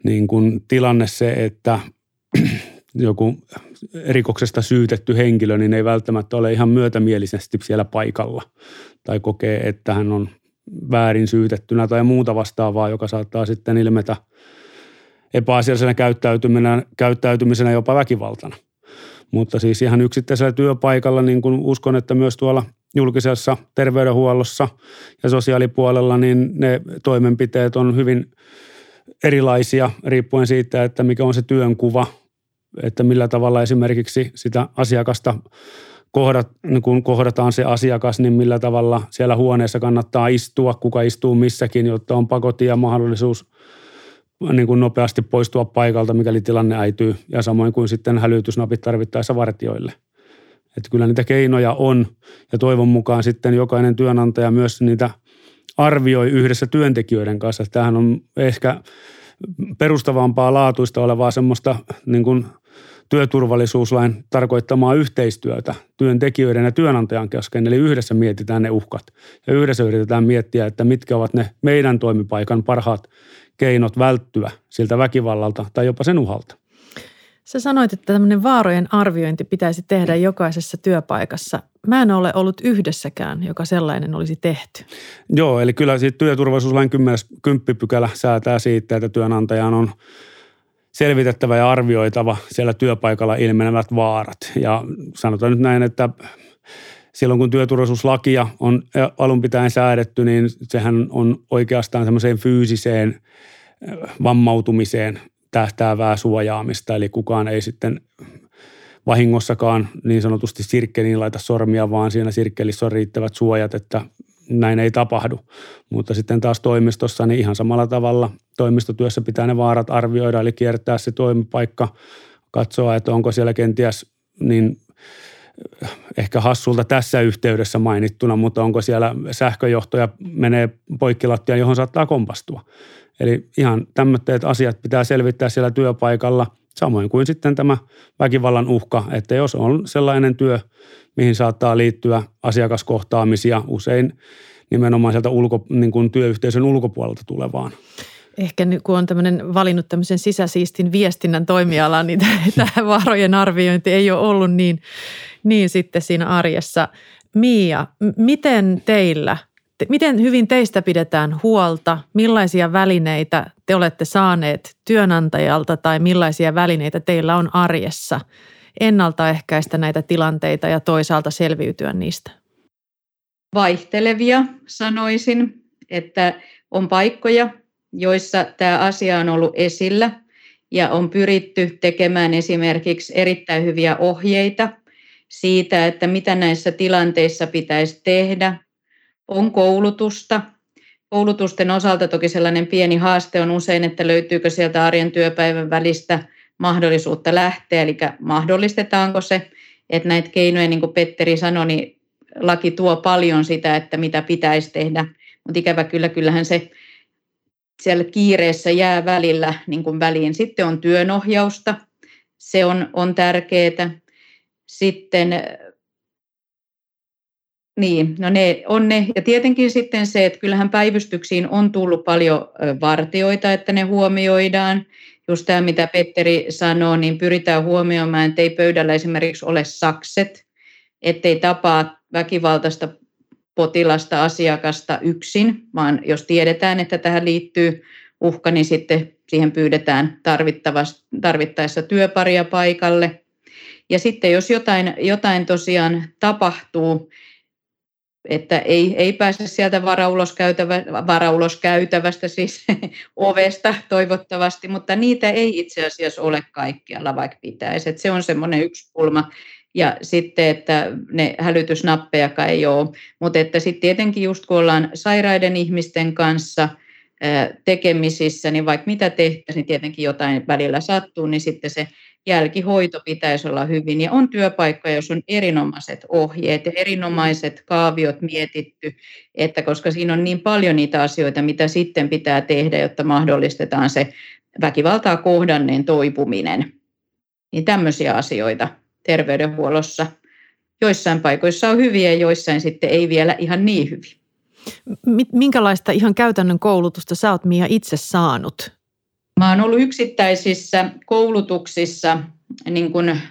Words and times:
niin 0.03 0.27
kuin 0.27 0.61
tilanne 0.67 1.07
se, 1.07 1.31
että 1.31 1.79
joku 2.95 3.37
rikoksesta 4.07 4.61
syytetty 4.61 5.17
henkilö, 5.17 5.57
niin 5.57 5.73
ei 5.73 5.83
välttämättä 5.83 6.37
ole 6.37 6.53
ihan 6.53 6.69
myötämielisesti 6.69 7.57
siellä 7.63 7.85
paikalla 7.85 8.43
tai 9.03 9.19
kokee, 9.19 9.67
että 9.69 9.93
hän 9.93 10.11
on 10.11 10.29
väärin 10.91 11.27
syytettynä 11.27 11.87
tai 11.87 12.03
muuta 12.03 12.35
vastaavaa, 12.35 12.89
joka 12.89 13.07
saattaa 13.07 13.45
sitten 13.45 13.77
ilmetä 13.77 14.15
epäasiallisena 15.33 15.93
käyttäytymisenä, 15.93 16.83
käyttäytymisenä 16.97 17.71
jopa 17.71 17.95
väkivaltana. 17.95 18.55
Mutta 19.31 19.59
siis 19.59 19.81
ihan 19.81 20.01
yksittäisellä 20.01 20.51
työpaikalla, 20.51 21.21
niin 21.21 21.41
kuin 21.41 21.59
uskon, 21.59 21.95
että 21.95 22.15
myös 22.15 22.37
tuolla 22.37 22.63
julkisessa 22.95 23.57
terveydenhuollossa 23.75 24.67
ja 25.23 25.29
sosiaalipuolella, 25.29 26.17
niin 26.17 26.51
ne 26.53 26.81
toimenpiteet 27.03 27.75
on 27.75 27.95
hyvin 27.95 28.31
erilaisia 29.23 29.91
riippuen 30.03 30.47
siitä, 30.47 30.83
että 30.83 31.03
mikä 31.03 31.23
on 31.25 31.33
se 31.33 31.41
työnkuva, 31.41 32.07
että 32.83 33.03
millä 33.03 33.27
tavalla 33.27 33.61
esimerkiksi 33.61 34.31
sitä 34.35 34.69
asiakasta 34.77 35.35
kohdat, 36.11 36.51
niin 36.63 36.81
kun 36.81 37.03
kohdataan 37.03 37.51
se 37.53 37.63
asiakas, 37.63 38.19
niin 38.19 38.33
millä 38.33 38.59
tavalla 38.59 39.03
siellä 39.09 39.35
huoneessa 39.35 39.79
kannattaa 39.79 40.27
istua, 40.27 40.73
kuka 40.73 41.01
istuu 41.01 41.35
missäkin, 41.35 41.85
jotta 41.85 42.15
on 42.15 42.27
pakotia 42.27 42.75
mahdollisuus– 42.75 43.45
niin 44.53 44.67
kuin 44.67 44.79
nopeasti 44.79 45.21
poistua 45.21 45.65
paikalta, 45.65 46.13
mikäli 46.13 46.41
tilanne 46.41 46.77
äityy, 46.77 47.15
ja 47.29 47.41
samoin 47.41 47.73
kuin 47.73 47.89
sitten 47.89 48.17
hälytysnapit 48.17 48.81
tarvittaessa 48.81 49.35
vartioille. 49.35 49.93
Että 50.77 50.89
kyllä 50.91 51.07
niitä 51.07 51.23
keinoja 51.23 51.73
on, 51.73 52.07
ja 52.51 52.57
toivon 52.57 52.87
mukaan 52.87 53.23
sitten 53.23 53.53
jokainen 53.53 53.95
työnantaja 53.95 54.51
myös 54.51 54.81
niitä 54.81 55.09
arvioi 55.77 56.29
yhdessä 56.29 56.67
työntekijöiden 56.67 57.39
kanssa. 57.39 57.63
Tämähän 57.71 57.97
on 57.97 58.21
ehkä 58.37 58.81
perustavampaa 59.77 60.53
laatuista 60.53 61.01
olevaa 61.01 61.31
semmoista 61.31 61.75
niin 62.05 62.23
kuin 62.23 62.45
työturvallisuuslain 63.09 64.23
tarkoittamaa 64.29 64.93
yhteistyötä 64.93 65.75
työntekijöiden 65.97 66.63
ja 66.63 66.71
työnantajan 66.71 67.29
kesken, 67.29 67.67
eli 67.67 67.75
yhdessä 67.75 68.13
mietitään 68.13 68.61
ne 68.61 68.69
uhkat 68.69 69.03
ja 69.47 69.53
yhdessä 69.53 69.83
yritetään 69.83 70.23
miettiä, 70.23 70.65
että 70.65 70.83
mitkä 70.83 71.17
ovat 71.17 71.33
ne 71.33 71.49
meidän 71.61 71.99
toimipaikan 71.99 72.63
parhaat 72.63 73.07
keinot 73.57 73.97
välttyä 73.97 74.51
siltä 74.69 74.97
väkivallalta 74.97 75.65
tai 75.73 75.85
jopa 75.85 76.03
sen 76.03 76.19
uhalta. 76.19 76.57
Sä 77.47 77.59
sanoit, 77.59 77.93
että 77.93 78.13
tämmöinen 78.13 78.43
vaarojen 78.43 78.87
arviointi 78.93 79.43
pitäisi 79.43 79.85
tehdä 79.87 80.15
jokaisessa 80.15 80.77
työpaikassa. 80.77 81.59
Mä 81.87 82.01
en 82.01 82.11
ole 82.11 82.31
ollut 82.35 82.61
yhdessäkään, 82.63 83.43
joka 83.43 83.65
sellainen 83.65 84.15
olisi 84.15 84.35
tehty. 84.35 84.85
Joo, 85.29 85.59
eli 85.59 85.73
kyllä 85.73 85.97
siitä 85.97 86.17
työturvallisuuslain 86.17 86.89
10, 86.89 87.17
10 87.41 87.77
pykälä 87.77 88.09
säätää 88.13 88.59
siitä, 88.59 88.95
että 88.95 89.09
työnantajan 89.09 89.73
on 89.73 89.91
selvitettävä 90.91 91.57
ja 91.57 91.71
arvioitava 91.71 92.37
siellä 92.51 92.73
työpaikalla 92.73 93.35
ilmenevät 93.35 93.95
vaarat. 93.95 94.51
Ja 94.61 94.83
sanotaan 95.15 95.51
nyt 95.51 95.59
näin, 95.59 95.83
että 95.83 96.09
silloin 97.17 97.39
kun 97.39 97.49
työturvallisuuslakia 97.49 98.47
on 98.59 98.83
alun 99.17 99.41
pitäen 99.41 99.71
säädetty, 99.71 100.25
niin 100.25 100.49
sehän 100.63 101.07
on 101.09 101.39
oikeastaan 101.49 102.05
semmoiseen 102.05 102.37
fyysiseen 102.37 103.21
vammautumiseen 104.23 105.19
tähtäävää 105.51 106.17
suojaamista, 106.17 106.95
eli 106.95 107.09
kukaan 107.09 107.47
ei 107.47 107.61
sitten 107.61 108.01
vahingossakaan 109.05 109.87
niin 110.03 110.21
sanotusti 110.21 110.63
sirkkeliin 110.63 111.19
laita 111.19 111.39
sormia, 111.39 111.89
vaan 111.89 112.11
siinä 112.11 112.31
sirkkelissä 112.31 112.85
on 112.85 112.91
riittävät 112.91 113.35
suojat, 113.35 113.73
että 113.73 114.01
näin 114.49 114.79
ei 114.79 114.91
tapahdu. 114.91 115.39
Mutta 115.89 116.13
sitten 116.13 116.41
taas 116.41 116.59
toimistossa 116.59 117.25
niin 117.25 117.39
ihan 117.39 117.55
samalla 117.55 117.87
tavalla 117.87 118.31
toimistotyössä 118.57 119.21
pitää 119.21 119.47
ne 119.47 119.57
vaarat 119.57 119.89
arvioida, 119.89 120.41
eli 120.41 120.51
kiertää 120.51 120.97
se 120.97 121.11
toimipaikka, 121.11 121.87
katsoa, 122.51 122.95
että 122.95 123.11
onko 123.11 123.31
siellä 123.31 123.53
kenties 123.53 124.11
niin 124.39 124.77
ehkä 126.17 126.41
hassulta 126.41 126.83
tässä 126.83 127.21
yhteydessä 127.21 127.79
mainittuna, 127.79 128.35
mutta 128.35 128.63
onko 128.63 128.81
siellä 128.81 129.15
sähköjohtoja 129.31 130.09
menee 130.19 130.69
poikkilattiaan, 130.99 131.59
johon 131.59 131.75
saattaa 131.75 132.05
kompastua. 132.05 132.61
Eli 133.19 133.49
ihan 133.57 133.87
tämmöiset 133.93 134.43
asiat 134.43 134.81
pitää 134.81 135.03
selvittää 135.03 135.49
siellä 135.49 135.71
työpaikalla, 135.71 136.47
samoin 136.75 137.09
kuin 137.09 137.25
sitten 137.25 137.55
tämä 137.55 137.77
väkivallan 138.19 138.67
uhka, 138.67 139.05
että 139.11 139.35
jos 139.35 139.55
on 139.55 139.87
sellainen 139.87 140.35
työ, 140.35 140.59
mihin 141.15 141.35
saattaa 141.35 141.77
liittyä 141.77 142.23
asiakaskohtaamisia 142.43 143.63
usein 143.67 144.13
nimenomaan 144.69 145.13
sieltä 145.13 145.29
ulko, 145.29 145.65
niin 145.69 145.91
kuin 145.91 146.11
työyhteisön 146.11 146.63
ulkopuolelta 146.63 147.21
tulevaan. 147.27 147.71
Ehkä 148.37 148.65
nyt 148.65 148.81
kun 148.83 148.97
on 148.97 149.05
tämmöinen 149.05 149.53
valinnut 149.53 149.89
tämmöisen 149.89 150.19
sisäsiistin 150.19 150.91
viestinnän 150.91 151.45
toimialan, 151.45 152.07
niin 152.07 152.19
tämä 152.55 152.87
vaarojen 152.87 153.33
arviointi 153.33 153.91
ei 153.91 154.11
ole 154.11 154.19
ollut 154.19 154.51
niin, 154.51 154.81
niin 155.43 155.69
sitten 155.69 156.01
siinä 156.01 156.27
arjessa. 156.27 156.87
Mia, 157.35 157.87
miten 158.17 158.81
teillä, 158.85 159.37
miten 159.89 160.21
hyvin 160.21 160.47
teistä 160.47 160.81
pidetään 160.81 161.39
huolta? 161.43 161.99
Millaisia 162.13 162.73
välineitä 162.73 163.49
te 163.65 163.75
olette 163.75 164.05
saaneet 164.05 164.77
työnantajalta 164.85 165.77
tai 165.77 165.99
millaisia 165.99 166.55
välineitä 166.55 166.99
teillä 166.99 167.35
on 167.35 167.55
arjessa 167.55 168.19
ennaltaehkäistä 168.79 169.77
näitä 169.77 170.01
tilanteita 170.01 170.67
ja 170.67 170.79
toisaalta 170.79 171.31
selviytyä 171.31 171.93
niistä? 171.93 172.31
Vaihtelevia 173.55 174.45
sanoisin, 174.67 175.63
että 175.89 176.33
on 176.71 176.87
paikkoja, 176.87 177.49
joissa 177.93 178.45
tämä 178.57 178.77
asia 178.77 179.19
on 179.19 179.29
ollut 179.29 179.51
esillä 179.55 180.11
ja 180.71 180.89
on 180.89 181.09
pyritty 181.09 181.77
tekemään 181.81 182.33
esimerkiksi 182.33 183.13
erittäin 183.15 183.63
hyviä 183.63 183.97
ohjeita 183.97 184.69
siitä, 185.29 185.87
että 185.87 186.07
mitä 186.07 186.35
näissä 186.35 186.71
tilanteissa 186.71 187.47
pitäisi 187.47 188.01
tehdä. 188.03 188.55
On 189.27 189.51
koulutusta. 189.51 190.41
Koulutusten 191.09 191.71
osalta 191.71 192.07
toki 192.07 192.29
sellainen 192.29 192.67
pieni 192.67 192.95
haaste 192.95 193.41
on 193.41 193.51
usein, 193.51 193.83
että 193.83 194.07
löytyykö 194.07 194.49
sieltä 194.49 194.85
arjen 194.85 195.11
työpäivän 195.11 195.69
välistä 195.69 196.19
mahdollisuutta 196.57 197.35
lähteä, 197.35 197.81
eli 197.81 197.97
mahdollistetaanko 198.19 199.21
se, 199.21 199.51
että 199.89 200.09
näitä 200.09 200.29
keinoja, 200.29 200.67
niin 200.67 200.79
kuin 200.79 200.93
Petteri 200.93 201.37
sanoi, 201.37 201.65
niin 201.65 201.99
laki 202.35 202.71
tuo 202.71 202.95
paljon 202.95 203.45
sitä, 203.45 203.75
että 203.75 203.97
mitä 203.97 204.21
pitäisi 204.21 204.71
tehdä, 204.71 205.05
mutta 205.43 205.59
ikävä 205.59 205.83
kyllä, 205.83 206.09
kyllähän 206.09 206.45
se 206.45 206.71
siellä 207.81 208.03
kiireessä 208.03 208.71
jää 208.71 209.05
välillä 209.05 209.53
niin 209.67 209.83
kuin 209.83 209.99
väliin. 209.99 210.33
Sitten 210.33 210.65
on 210.65 210.81
työnohjausta, 210.81 211.75
se 212.37 212.65
on, 212.65 212.89
on 212.93 213.15
tärkeää. 213.15 213.99
Sitten 214.67 215.43
niin, 217.77 218.15
no 218.19 218.29
ne 218.29 218.63
on 218.67 218.89
ne. 218.89 219.07
Ja 219.15 219.21
tietenkin 219.21 219.71
sitten 219.71 220.07
se, 220.07 220.25
että 220.25 220.39
kyllähän 220.39 220.69
päivystyksiin 220.69 221.49
on 221.49 221.71
tullut 221.71 222.03
paljon 222.03 222.49
vartioita, 222.81 223.53
että 223.53 223.73
ne 223.73 223.81
huomioidaan. 223.81 224.85
Just 225.27 225.45
tämä, 225.45 225.61
mitä 225.61 225.87
Petteri 225.93 226.45
sanoo, 226.49 226.97
niin 226.97 227.17
pyritään 227.17 227.63
huomioimaan, 227.63 228.29
että 228.29 228.41
ei 228.41 228.49
pöydällä 228.49 228.93
esimerkiksi 228.93 229.45
ole 229.45 229.63
sakset, 229.63 230.45
ettei 231.01 231.39
tapaa 231.39 231.97
väkivaltaista 232.13 232.89
potilasta, 233.57 234.23
asiakasta 234.23 234.99
yksin, 235.01 235.61
vaan 235.75 236.01
jos 236.05 236.23
tiedetään, 236.23 236.79
että 236.79 236.97
tähän 236.97 237.25
liittyy 237.25 237.83
uhka, 238.21 238.51
niin 238.51 238.65
sitten 238.65 239.13
siihen 239.29 239.51
pyydetään 239.51 240.19
tarvittaessa 241.21 241.81
työparia 241.81 242.43
paikalle. 242.43 243.23
Ja 243.89 243.99
sitten 243.99 244.31
jos 244.31 244.49
jotain, 244.49 244.93
jotain 244.97 245.45
tosiaan 245.45 246.03
tapahtuu, 246.19 247.09
että 248.29 248.59
ei, 248.59 248.95
ei 248.97 249.13
pääse 249.13 249.47
sieltä 249.47 249.83
varauloskäytävä, 249.83 250.83
varauloskäytävästä, 251.07 252.27
siis 252.27 252.65
ovesta 253.15 253.75
toivottavasti, 253.89 254.67
mutta 254.67 254.95
niitä 254.95 255.29
ei 255.29 255.59
itse 255.59 255.85
asiassa 255.85 256.21
ole 256.21 256.43
kaikkialla, 256.51 257.15
vaikka 257.15 257.37
pitäisi. 257.41 257.89
Että 257.89 258.01
se 258.01 258.11
on 258.11 258.23
semmoinen 258.23 258.63
yksi 258.63 258.91
pulma. 258.93 259.29
Ja 259.77 259.97
sitten, 260.01 260.45
että 260.45 260.91
ne 261.11 261.35
hälytysnappejakaan 261.39 262.49
ei 262.49 262.65
ole. 262.65 262.89
Mutta 263.19 263.39
että 263.39 263.59
sitten 263.59 263.81
tietenkin 263.81 264.23
just 264.23 264.45
kun 264.45 264.57
ollaan 264.57 264.89
sairaiden 264.93 265.57
ihmisten 265.57 266.13
kanssa 266.13 266.69
tekemisissä, 267.65 268.51
niin 268.51 268.65
vaikka 268.65 268.83
mitä 268.85 269.09
tehtäisiin, 269.09 269.55
niin 269.55 269.65
tietenkin 269.65 270.05
jotain 270.05 270.47
välillä 270.47 270.81
sattuu, 270.81 271.25
niin 271.25 271.41
sitten 271.41 271.69
se 271.69 271.87
jälkihoito 272.27 273.01
pitäisi 273.05 273.47
olla 273.47 273.65
hyvin. 273.65 274.01
Ja 274.01 274.11
on 274.11 274.29
työpaikka, 274.29 274.89
jos 274.89 275.11
on 275.11 275.21
erinomaiset 275.27 276.05
ohjeet 276.09 276.65
ja 276.65 276.71
erinomaiset 276.75 277.63
kaaviot 277.65 278.21
mietitty, 278.21 278.95
että 279.35 279.61
koska 279.61 279.91
siinä 279.91 280.13
on 280.13 280.23
niin 280.23 280.39
paljon 280.39 280.75
niitä 280.75 281.01
asioita, 281.01 281.41
mitä 281.41 281.67
sitten 281.67 282.09
pitää 282.09 282.41
tehdä, 282.41 282.77
jotta 282.77 283.03
mahdollistetaan 283.03 283.89
se 283.89 284.13
väkivaltaa 284.61 285.17
kohdanneen 285.17 285.85
toipuminen. 285.85 286.73
Niin 287.51 287.65
tämmöisiä 287.65 288.13
asioita 288.13 288.67
terveydenhuollossa 289.07 290.07
joissain 290.81 291.21
paikoissa 291.21 291.69
on 291.69 291.77
hyviä 291.77 292.13
ja 292.13 292.19
joissain 292.19 292.61
sitten 292.61 292.89
ei 292.89 293.09
vielä 293.09 293.35
ihan 293.39 293.65
niin 293.65 293.89
hyvin. 293.89 294.11
Minkälaista 295.33 295.91
ihan 295.91 296.15
käytännön 296.15 296.59
koulutusta 296.59 297.15
sä 297.15 297.31
oot 297.31 297.45
Mia 297.45 297.65
itse 297.69 297.97
saanut? 297.97 298.71
Mä 299.39 299.49
oon 299.49 299.61
ollut 299.61 299.79
yksittäisissä 299.79 300.91
koulutuksissa 301.05 302.19
niin 302.69 302.91
kuin 302.91 303.21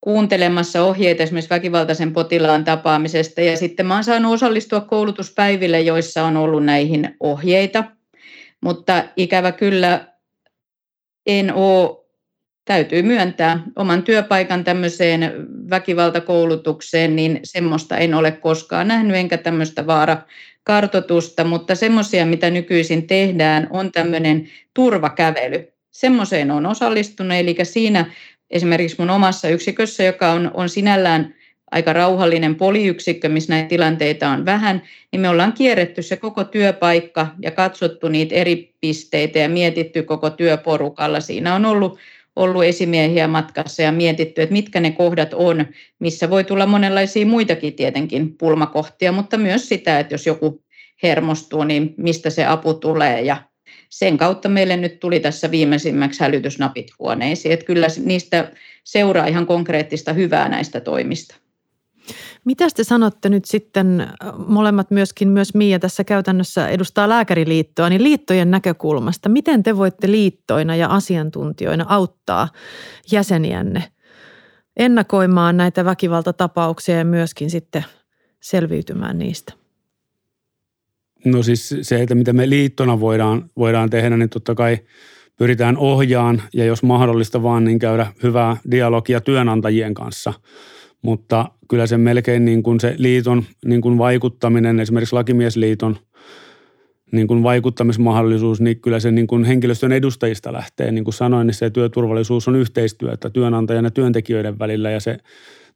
kuuntelemassa 0.00 0.84
ohjeita 0.84 1.22
esimerkiksi 1.22 1.50
väkivaltaisen 1.50 2.12
potilaan 2.12 2.64
tapaamisesta 2.64 3.40
ja 3.40 3.56
sitten 3.56 3.86
mä 3.86 3.94
oon 3.94 4.04
saanut 4.04 4.32
osallistua 4.32 4.80
koulutuspäiville, 4.80 5.80
joissa 5.80 6.24
on 6.24 6.36
ollut 6.36 6.64
näihin 6.64 7.16
ohjeita, 7.20 7.84
mutta 8.62 9.04
ikävä 9.16 9.52
kyllä 9.52 10.08
en 11.26 11.54
ole 11.54 12.05
täytyy 12.66 13.02
myöntää 13.02 13.62
oman 13.76 14.02
työpaikan 14.02 14.64
tämmöiseen 14.64 15.32
väkivaltakoulutukseen, 15.70 17.16
niin 17.16 17.40
semmoista 17.44 17.96
en 17.96 18.14
ole 18.14 18.30
koskaan 18.30 18.88
nähnyt, 18.88 19.16
enkä 19.16 19.38
tämmöistä 19.38 19.86
vaarakartotusta, 19.86 21.44
mutta 21.44 21.74
semmoisia, 21.74 22.26
mitä 22.26 22.50
nykyisin 22.50 23.06
tehdään, 23.06 23.66
on 23.70 23.92
tämmöinen 23.92 24.48
turvakävely. 24.74 25.72
Semmoiseen 25.90 26.50
on 26.50 26.66
osallistunut, 26.66 27.32
eli 27.32 27.56
siinä 27.62 28.04
esimerkiksi 28.50 28.96
mun 28.98 29.10
omassa 29.10 29.48
yksikössä, 29.48 30.04
joka 30.04 30.32
on, 30.32 30.50
on 30.54 30.68
sinällään 30.68 31.34
aika 31.70 31.92
rauhallinen 31.92 32.54
poliyksikkö, 32.54 33.28
missä 33.28 33.52
näitä 33.52 33.68
tilanteita 33.68 34.28
on 34.28 34.44
vähän, 34.44 34.82
niin 35.12 35.20
me 35.20 35.28
ollaan 35.28 35.52
kierretty 35.52 36.02
se 36.02 36.16
koko 36.16 36.44
työpaikka 36.44 37.26
ja 37.42 37.50
katsottu 37.50 38.08
niitä 38.08 38.34
eri 38.34 38.74
pisteitä 38.80 39.38
ja 39.38 39.48
mietitty 39.48 40.02
koko 40.02 40.30
työporukalla. 40.30 41.20
Siinä 41.20 41.54
on 41.54 41.64
ollut 41.64 41.98
ollut 42.36 42.64
esimiehiä 42.64 43.28
matkassa 43.28 43.82
ja 43.82 43.92
mietitty, 43.92 44.42
että 44.42 44.52
mitkä 44.52 44.80
ne 44.80 44.90
kohdat 44.90 45.34
on, 45.34 45.66
missä 45.98 46.30
voi 46.30 46.44
tulla 46.44 46.66
monenlaisia 46.66 47.26
muitakin 47.26 47.72
tietenkin 47.72 48.38
pulmakohtia, 48.38 49.12
mutta 49.12 49.38
myös 49.38 49.68
sitä, 49.68 49.98
että 49.98 50.14
jos 50.14 50.26
joku 50.26 50.64
hermostuu, 51.02 51.64
niin 51.64 51.94
mistä 51.96 52.30
se 52.30 52.46
apu 52.46 52.74
tulee 52.74 53.22
ja 53.22 53.36
sen 53.88 54.18
kautta 54.18 54.48
meille 54.48 54.76
nyt 54.76 55.00
tuli 55.00 55.20
tässä 55.20 55.50
viimeisimmäksi 55.50 56.20
hälytysnapit 56.20 56.86
huoneisiin, 56.98 57.52
että 57.52 57.66
kyllä 57.66 57.86
niistä 58.04 58.52
seuraa 58.84 59.26
ihan 59.26 59.46
konkreettista 59.46 60.12
hyvää 60.12 60.48
näistä 60.48 60.80
toimista. 60.80 61.45
Mitä 62.44 62.66
te 62.76 62.84
sanotte 62.84 63.28
nyt 63.28 63.44
sitten, 63.44 64.06
molemmat 64.46 64.90
myöskin, 64.90 65.28
myös 65.28 65.54
Miia 65.54 65.78
tässä 65.78 66.04
käytännössä 66.04 66.68
edustaa 66.68 67.08
lääkäriliittoa, 67.08 67.88
niin 67.88 68.02
liittojen 68.02 68.50
näkökulmasta, 68.50 69.28
miten 69.28 69.62
te 69.62 69.76
voitte 69.76 70.10
liittoina 70.10 70.76
ja 70.76 70.88
asiantuntijoina 70.88 71.84
auttaa 71.88 72.48
jäseniänne 73.12 73.84
ennakoimaan 74.76 75.56
näitä 75.56 75.84
väkivaltatapauksia 75.84 76.98
ja 76.98 77.04
myöskin 77.04 77.50
sitten 77.50 77.84
selviytymään 78.42 79.18
niistä? 79.18 79.52
No 81.24 81.42
siis 81.42 81.74
se, 81.82 82.02
että 82.02 82.14
mitä 82.14 82.32
me 82.32 82.48
liittona 82.48 83.00
voidaan, 83.00 83.50
voidaan 83.56 83.90
tehdä, 83.90 84.16
niin 84.16 84.30
totta 84.30 84.54
kai 84.54 84.78
pyritään 85.36 85.78
ohjaan 85.78 86.42
ja 86.54 86.64
jos 86.64 86.82
mahdollista 86.82 87.42
vaan, 87.42 87.64
niin 87.64 87.78
käydä 87.78 88.12
hyvää 88.22 88.56
dialogia 88.70 89.20
työnantajien 89.20 89.94
kanssa– 89.94 90.32
mutta 91.02 91.48
kyllä 91.68 91.86
se 91.86 91.98
melkein 91.98 92.44
niin 92.44 92.62
kuin 92.62 92.80
se 92.80 92.94
liiton 92.98 93.42
niin 93.64 93.80
kuin 93.80 93.98
vaikuttaminen, 93.98 94.80
esimerkiksi 94.80 95.14
lakimiesliiton 95.14 95.96
niin 97.12 97.26
kuin 97.26 97.42
vaikuttamismahdollisuus, 97.42 98.60
niin 98.60 98.80
kyllä 98.80 99.00
se 99.00 99.10
niin 99.10 99.26
kuin 99.26 99.44
henkilöstön 99.44 99.92
edustajista 99.92 100.52
lähtee. 100.52 100.92
Niin 100.92 101.04
kuin 101.04 101.14
sanoin, 101.14 101.46
niin 101.46 101.54
se 101.54 101.70
työturvallisuus 101.70 102.48
on 102.48 102.56
yhteistyötä 102.56 103.30
työnantajan 103.30 103.84
ja 103.84 103.90
työntekijöiden 103.90 104.58
välillä 104.58 104.90
ja 104.90 105.00
se 105.00 105.18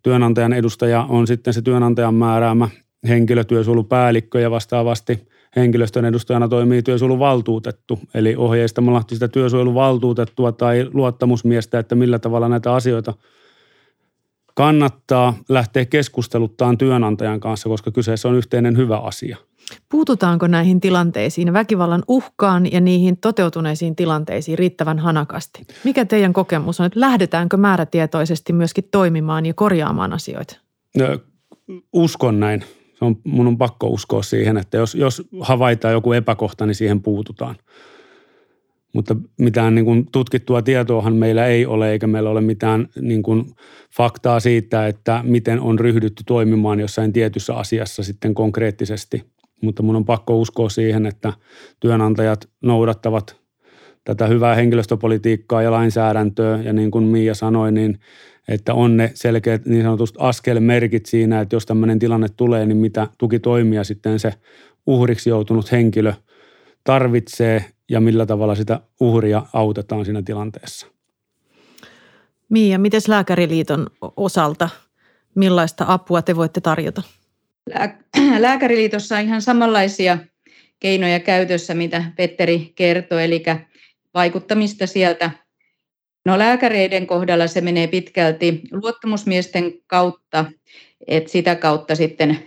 työnantajan 0.03 0.53
edustaja 0.53 1.07
on 1.09 1.27
sitten 1.27 1.55
se 1.55 1.63
työnantajan 1.63 2.15
määräämä 2.15 2.69
henkilötyösuojelupäällikkö 3.09 4.41
ja 4.41 4.51
vastaavasti 4.51 5.29
henkilöstön 5.57 6.05
edustajana 6.05 6.49
toimii 6.49 6.83
työsuojeluvaltuutettu, 6.83 7.99
eli 8.15 8.37
ohjeistamalla 8.37 9.03
sitä 9.13 9.29
työsuojeluvaltuutettua 9.29 10.53
tai 10.53 10.89
luottamusmiestä, 10.95 11.79
että 11.79 11.95
millä 11.95 12.19
tavalla 12.19 12.49
näitä 12.49 12.75
asioita– 12.75 13.15
kannattaa 14.61 15.35
lähteä 15.49 15.85
keskusteluttaan 15.85 16.79
työnantajan 16.79 17.41
kanssa, 17.41 17.69
koska 17.69 17.91
kyseessä 17.91 18.29
on 18.29 18.35
yhteinen 18.35 18.77
hyvä 18.77 18.99
asia. 18.99 19.37
Puututaanko 19.89 20.47
näihin 20.47 20.81
tilanteisiin, 20.81 21.53
väkivallan 21.53 22.03
uhkaan 22.09 22.73
ja 22.73 22.81
niihin 22.81 23.17
toteutuneisiin 23.17 23.97
tilanteisiin 23.97 24.59
riittävän 24.59 24.99
hanakasti? 24.99 25.67
Mikä 25.85 26.05
teidän 26.05 26.33
kokemus 26.33 26.81
on, 26.81 26.87
että 26.87 27.01
lähdetäänkö 27.01 27.57
määrätietoisesti 27.57 28.53
myöskin 28.53 28.85
toimimaan 28.91 29.47
ja 29.47 29.55
korjaamaan 29.55 30.13
asioita? 30.13 30.57
Uskon 31.93 32.41
näin. 32.41 32.65
On, 33.01 33.17
mun 33.25 33.47
on 33.47 33.59
pakko 33.59 33.87
uskoa 33.87 34.23
siihen, 34.23 34.57
että 34.57 34.77
jos, 34.77 34.95
jos 34.95 35.23
havaitaan 35.41 35.95
joku 35.95 36.13
epäkohta, 36.13 36.67
niin 36.67 36.75
siihen 36.75 37.03
puututaan– 37.03 37.57
mutta 38.93 39.17
mitään 39.39 39.75
niin 39.75 39.85
kuin 39.85 40.07
tutkittua 40.13 40.63
tietoahan 40.63 41.17
meillä 41.17 41.47
ei 41.47 41.67
ole, 41.67 41.93
eikä 41.93 42.07
meillä 42.07 42.31
ole 42.31 42.41
mitään 42.41 42.89
niin 43.01 43.23
kuin 43.23 43.45
faktaa 43.97 44.41
siitä, 44.41 44.87
että 44.87 45.21
miten 45.25 45.61
on 45.61 45.79
ryhdytty 45.79 46.23
toimimaan 46.27 46.81
jossain 46.81 47.13
tietyssä 47.13 47.55
asiassa 47.55 48.03
sitten 48.03 48.35
konkreettisesti. 48.35 49.25
Mutta 49.63 49.83
mun 49.83 49.97
on 49.97 50.05
pakko 50.05 50.39
uskoa 50.39 50.69
siihen, 50.69 51.07
että 51.07 51.33
työnantajat 51.81 52.49
noudattavat 52.63 53.41
tätä 54.05 54.27
hyvää 54.27 54.55
henkilöstöpolitiikkaa 54.55 55.63
ja 55.63 55.71
lainsäädäntöä. 55.71 56.63
Ja 56.63 56.73
niin 56.73 56.91
kuin 56.91 57.05
Miia 57.05 57.35
sanoi, 57.35 57.73
niin 57.73 57.99
että 58.49 58.75
on 58.75 58.97
ne 58.97 59.11
selkeät 59.15 59.67
niin 59.67 59.83
sanotusti 59.83 60.19
askelmerkit 60.21 61.07
siinä, 61.07 61.41
että 61.41 61.57
jos 61.57 61.67
tämmöinen 61.67 61.99
tilanne 61.99 62.27
tulee, 62.37 62.67
niin 62.67 62.77
mitä 62.77 63.09
tukitoimia 63.19 63.85
sitten 63.85 64.19
se 64.19 64.33
uhriksi 64.87 65.31
joutunut 65.31 65.73
henkilö 65.73 66.13
tarvitsee 66.85 67.65
ja 67.91 68.01
millä 68.01 68.27
tavalla 68.27 68.55
sitä 68.55 68.81
uhria 69.01 69.43
autetaan 69.53 70.05
siinä 70.05 70.23
tilanteessa. 70.23 70.87
Miia, 72.49 72.79
miten 72.79 73.01
Lääkäriliiton 73.09 73.87
osalta, 74.17 74.69
millaista 75.35 75.85
apua 75.89 76.23
te 76.23 76.37
voitte 76.37 76.61
tarjota? 76.61 77.03
Lääkäriliitossa 78.39 79.17
on 79.17 79.23
ihan 79.23 79.43
samanlaisia 79.43 80.19
keinoja 80.81 81.21
käytössä, 81.21 81.75
mitä 81.75 82.05
Petteri 82.17 82.73
kertoi, 82.75 83.25
eli 83.25 83.43
vaikuttamista 84.15 84.87
sieltä. 84.87 85.31
No 86.25 86.39
lääkäreiden 86.39 87.07
kohdalla 87.07 87.47
se 87.47 87.61
menee 87.61 87.87
pitkälti 87.87 88.61
luottamusmiesten 88.73 89.73
kautta, 89.87 90.45
että 91.09 91.31
sitä 91.31 91.55
kautta 91.55 91.95
sitten 91.95 92.39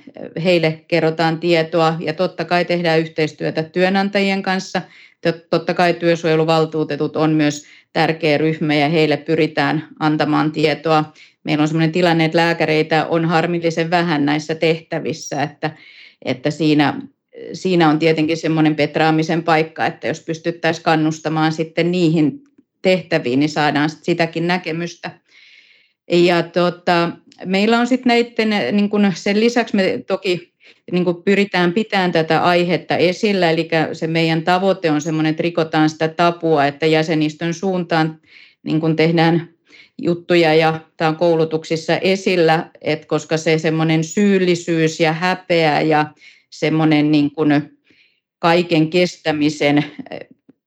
heille 0.43 0.83
kerrotaan 0.87 1.39
tietoa 1.39 1.95
ja 1.99 2.13
totta 2.13 2.45
kai 2.45 2.65
tehdään 2.65 2.99
yhteistyötä 2.99 3.63
työnantajien 3.63 4.43
kanssa– 4.43 4.81
Totta 5.49 5.73
kai 5.73 5.93
työsuojeluvaltuutetut 5.93 7.15
on 7.15 7.31
myös 7.31 7.65
tärkeä 7.93 8.37
ryhmä 8.37 8.75
ja 8.75 8.89
heille 8.89 9.17
pyritään 9.17 9.87
antamaan 9.99 10.51
tietoa. 10.51 11.13
Meillä 11.43 11.61
on 11.61 11.67
sellainen 11.67 11.91
tilanne, 11.91 12.25
että 12.25 12.37
lääkäreitä 12.37 13.05
on 13.05 13.25
harmillisen 13.25 13.89
vähän 13.89 14.25
näissä 14.25 14.55
tehtävissä, 14.55 15.43
että, 15.43 15.71
että 16.25 16.51
siinä, 16.51 17.01
siinä 17.53 17.89
on 17.89 17.99
tietenkin 17.99 18.37
semmoinen 18.37 18.75
petraamisen 18.75 19.43
paikka, 19.43 19.85
että 19.85 20.07
jos 20.07 20.21
pystyttäisiin 20.21 20.83
kannustamaan 20.83 21.51
sitten 21.51 21.91
niihin 21.91 22.43
tehtäviin, 22.81 23.39
niin 23.39 23.49
saadaan 23.49 23.89
sitäkin 23.89 24.47
näkemystä. 24.47 25.11
Ja 26.11 26.43
tota, 26.43 27.11
meillä 27.45 27.79
on 27.79 27.87
sitten 27.87 28.07
näiden, 28.07 28.75
niin 28.75 28.89
kun 28.89 29.11
sen 29.15 29.39
lisäksi 29.39 29.75
me 29.75 30.03
toki 30.07 30.53
niin 30.91 31.05
kuin 31.05 31.23
pyritään 31.23 31.73
pitämään 31.73 32.11
tätä 32.11 32.43
aihetta 32.43 32.97
esillä, 32.97 33.49
eli 33.49 33.69
se 33.93 34.07
meidän 34.07 34.43
tavoite 34.43 34.91
on 34.91 35.01
semmoinen, 35.01 35.29
että 35.29 35.43
rikotaan 35.43 35.89
sitä 35.89 36.07
tapua, 36.07 36.65
että 36.65 36.85
jäsenistön 36.85 37.53
suuntaan 37.53 38.19
niin 38.63 38.79
kuin 38.79 38.95
tehdään 38.95 39.49
juttuja 40.01 40.53
ja 40.53 40.79
tämä 40.97 41.09
on 41.09 41.15
koulutuksissa 41.15 41.97
esillä, 41.97 42.69
että 42.81 43.07
koska 43.07 43.37
se 43.37 43.57
semmoinen 43.57 44.03
syyllisyys 44.03 44.99
ja 44.99 45.13
häpeä 45.13 45.81
ja 45.81 46.13
semmoinen 46.49 47.11
niin 47.11 47.31
kaiken 48.39 48.89
kestämisen 48.89 49.85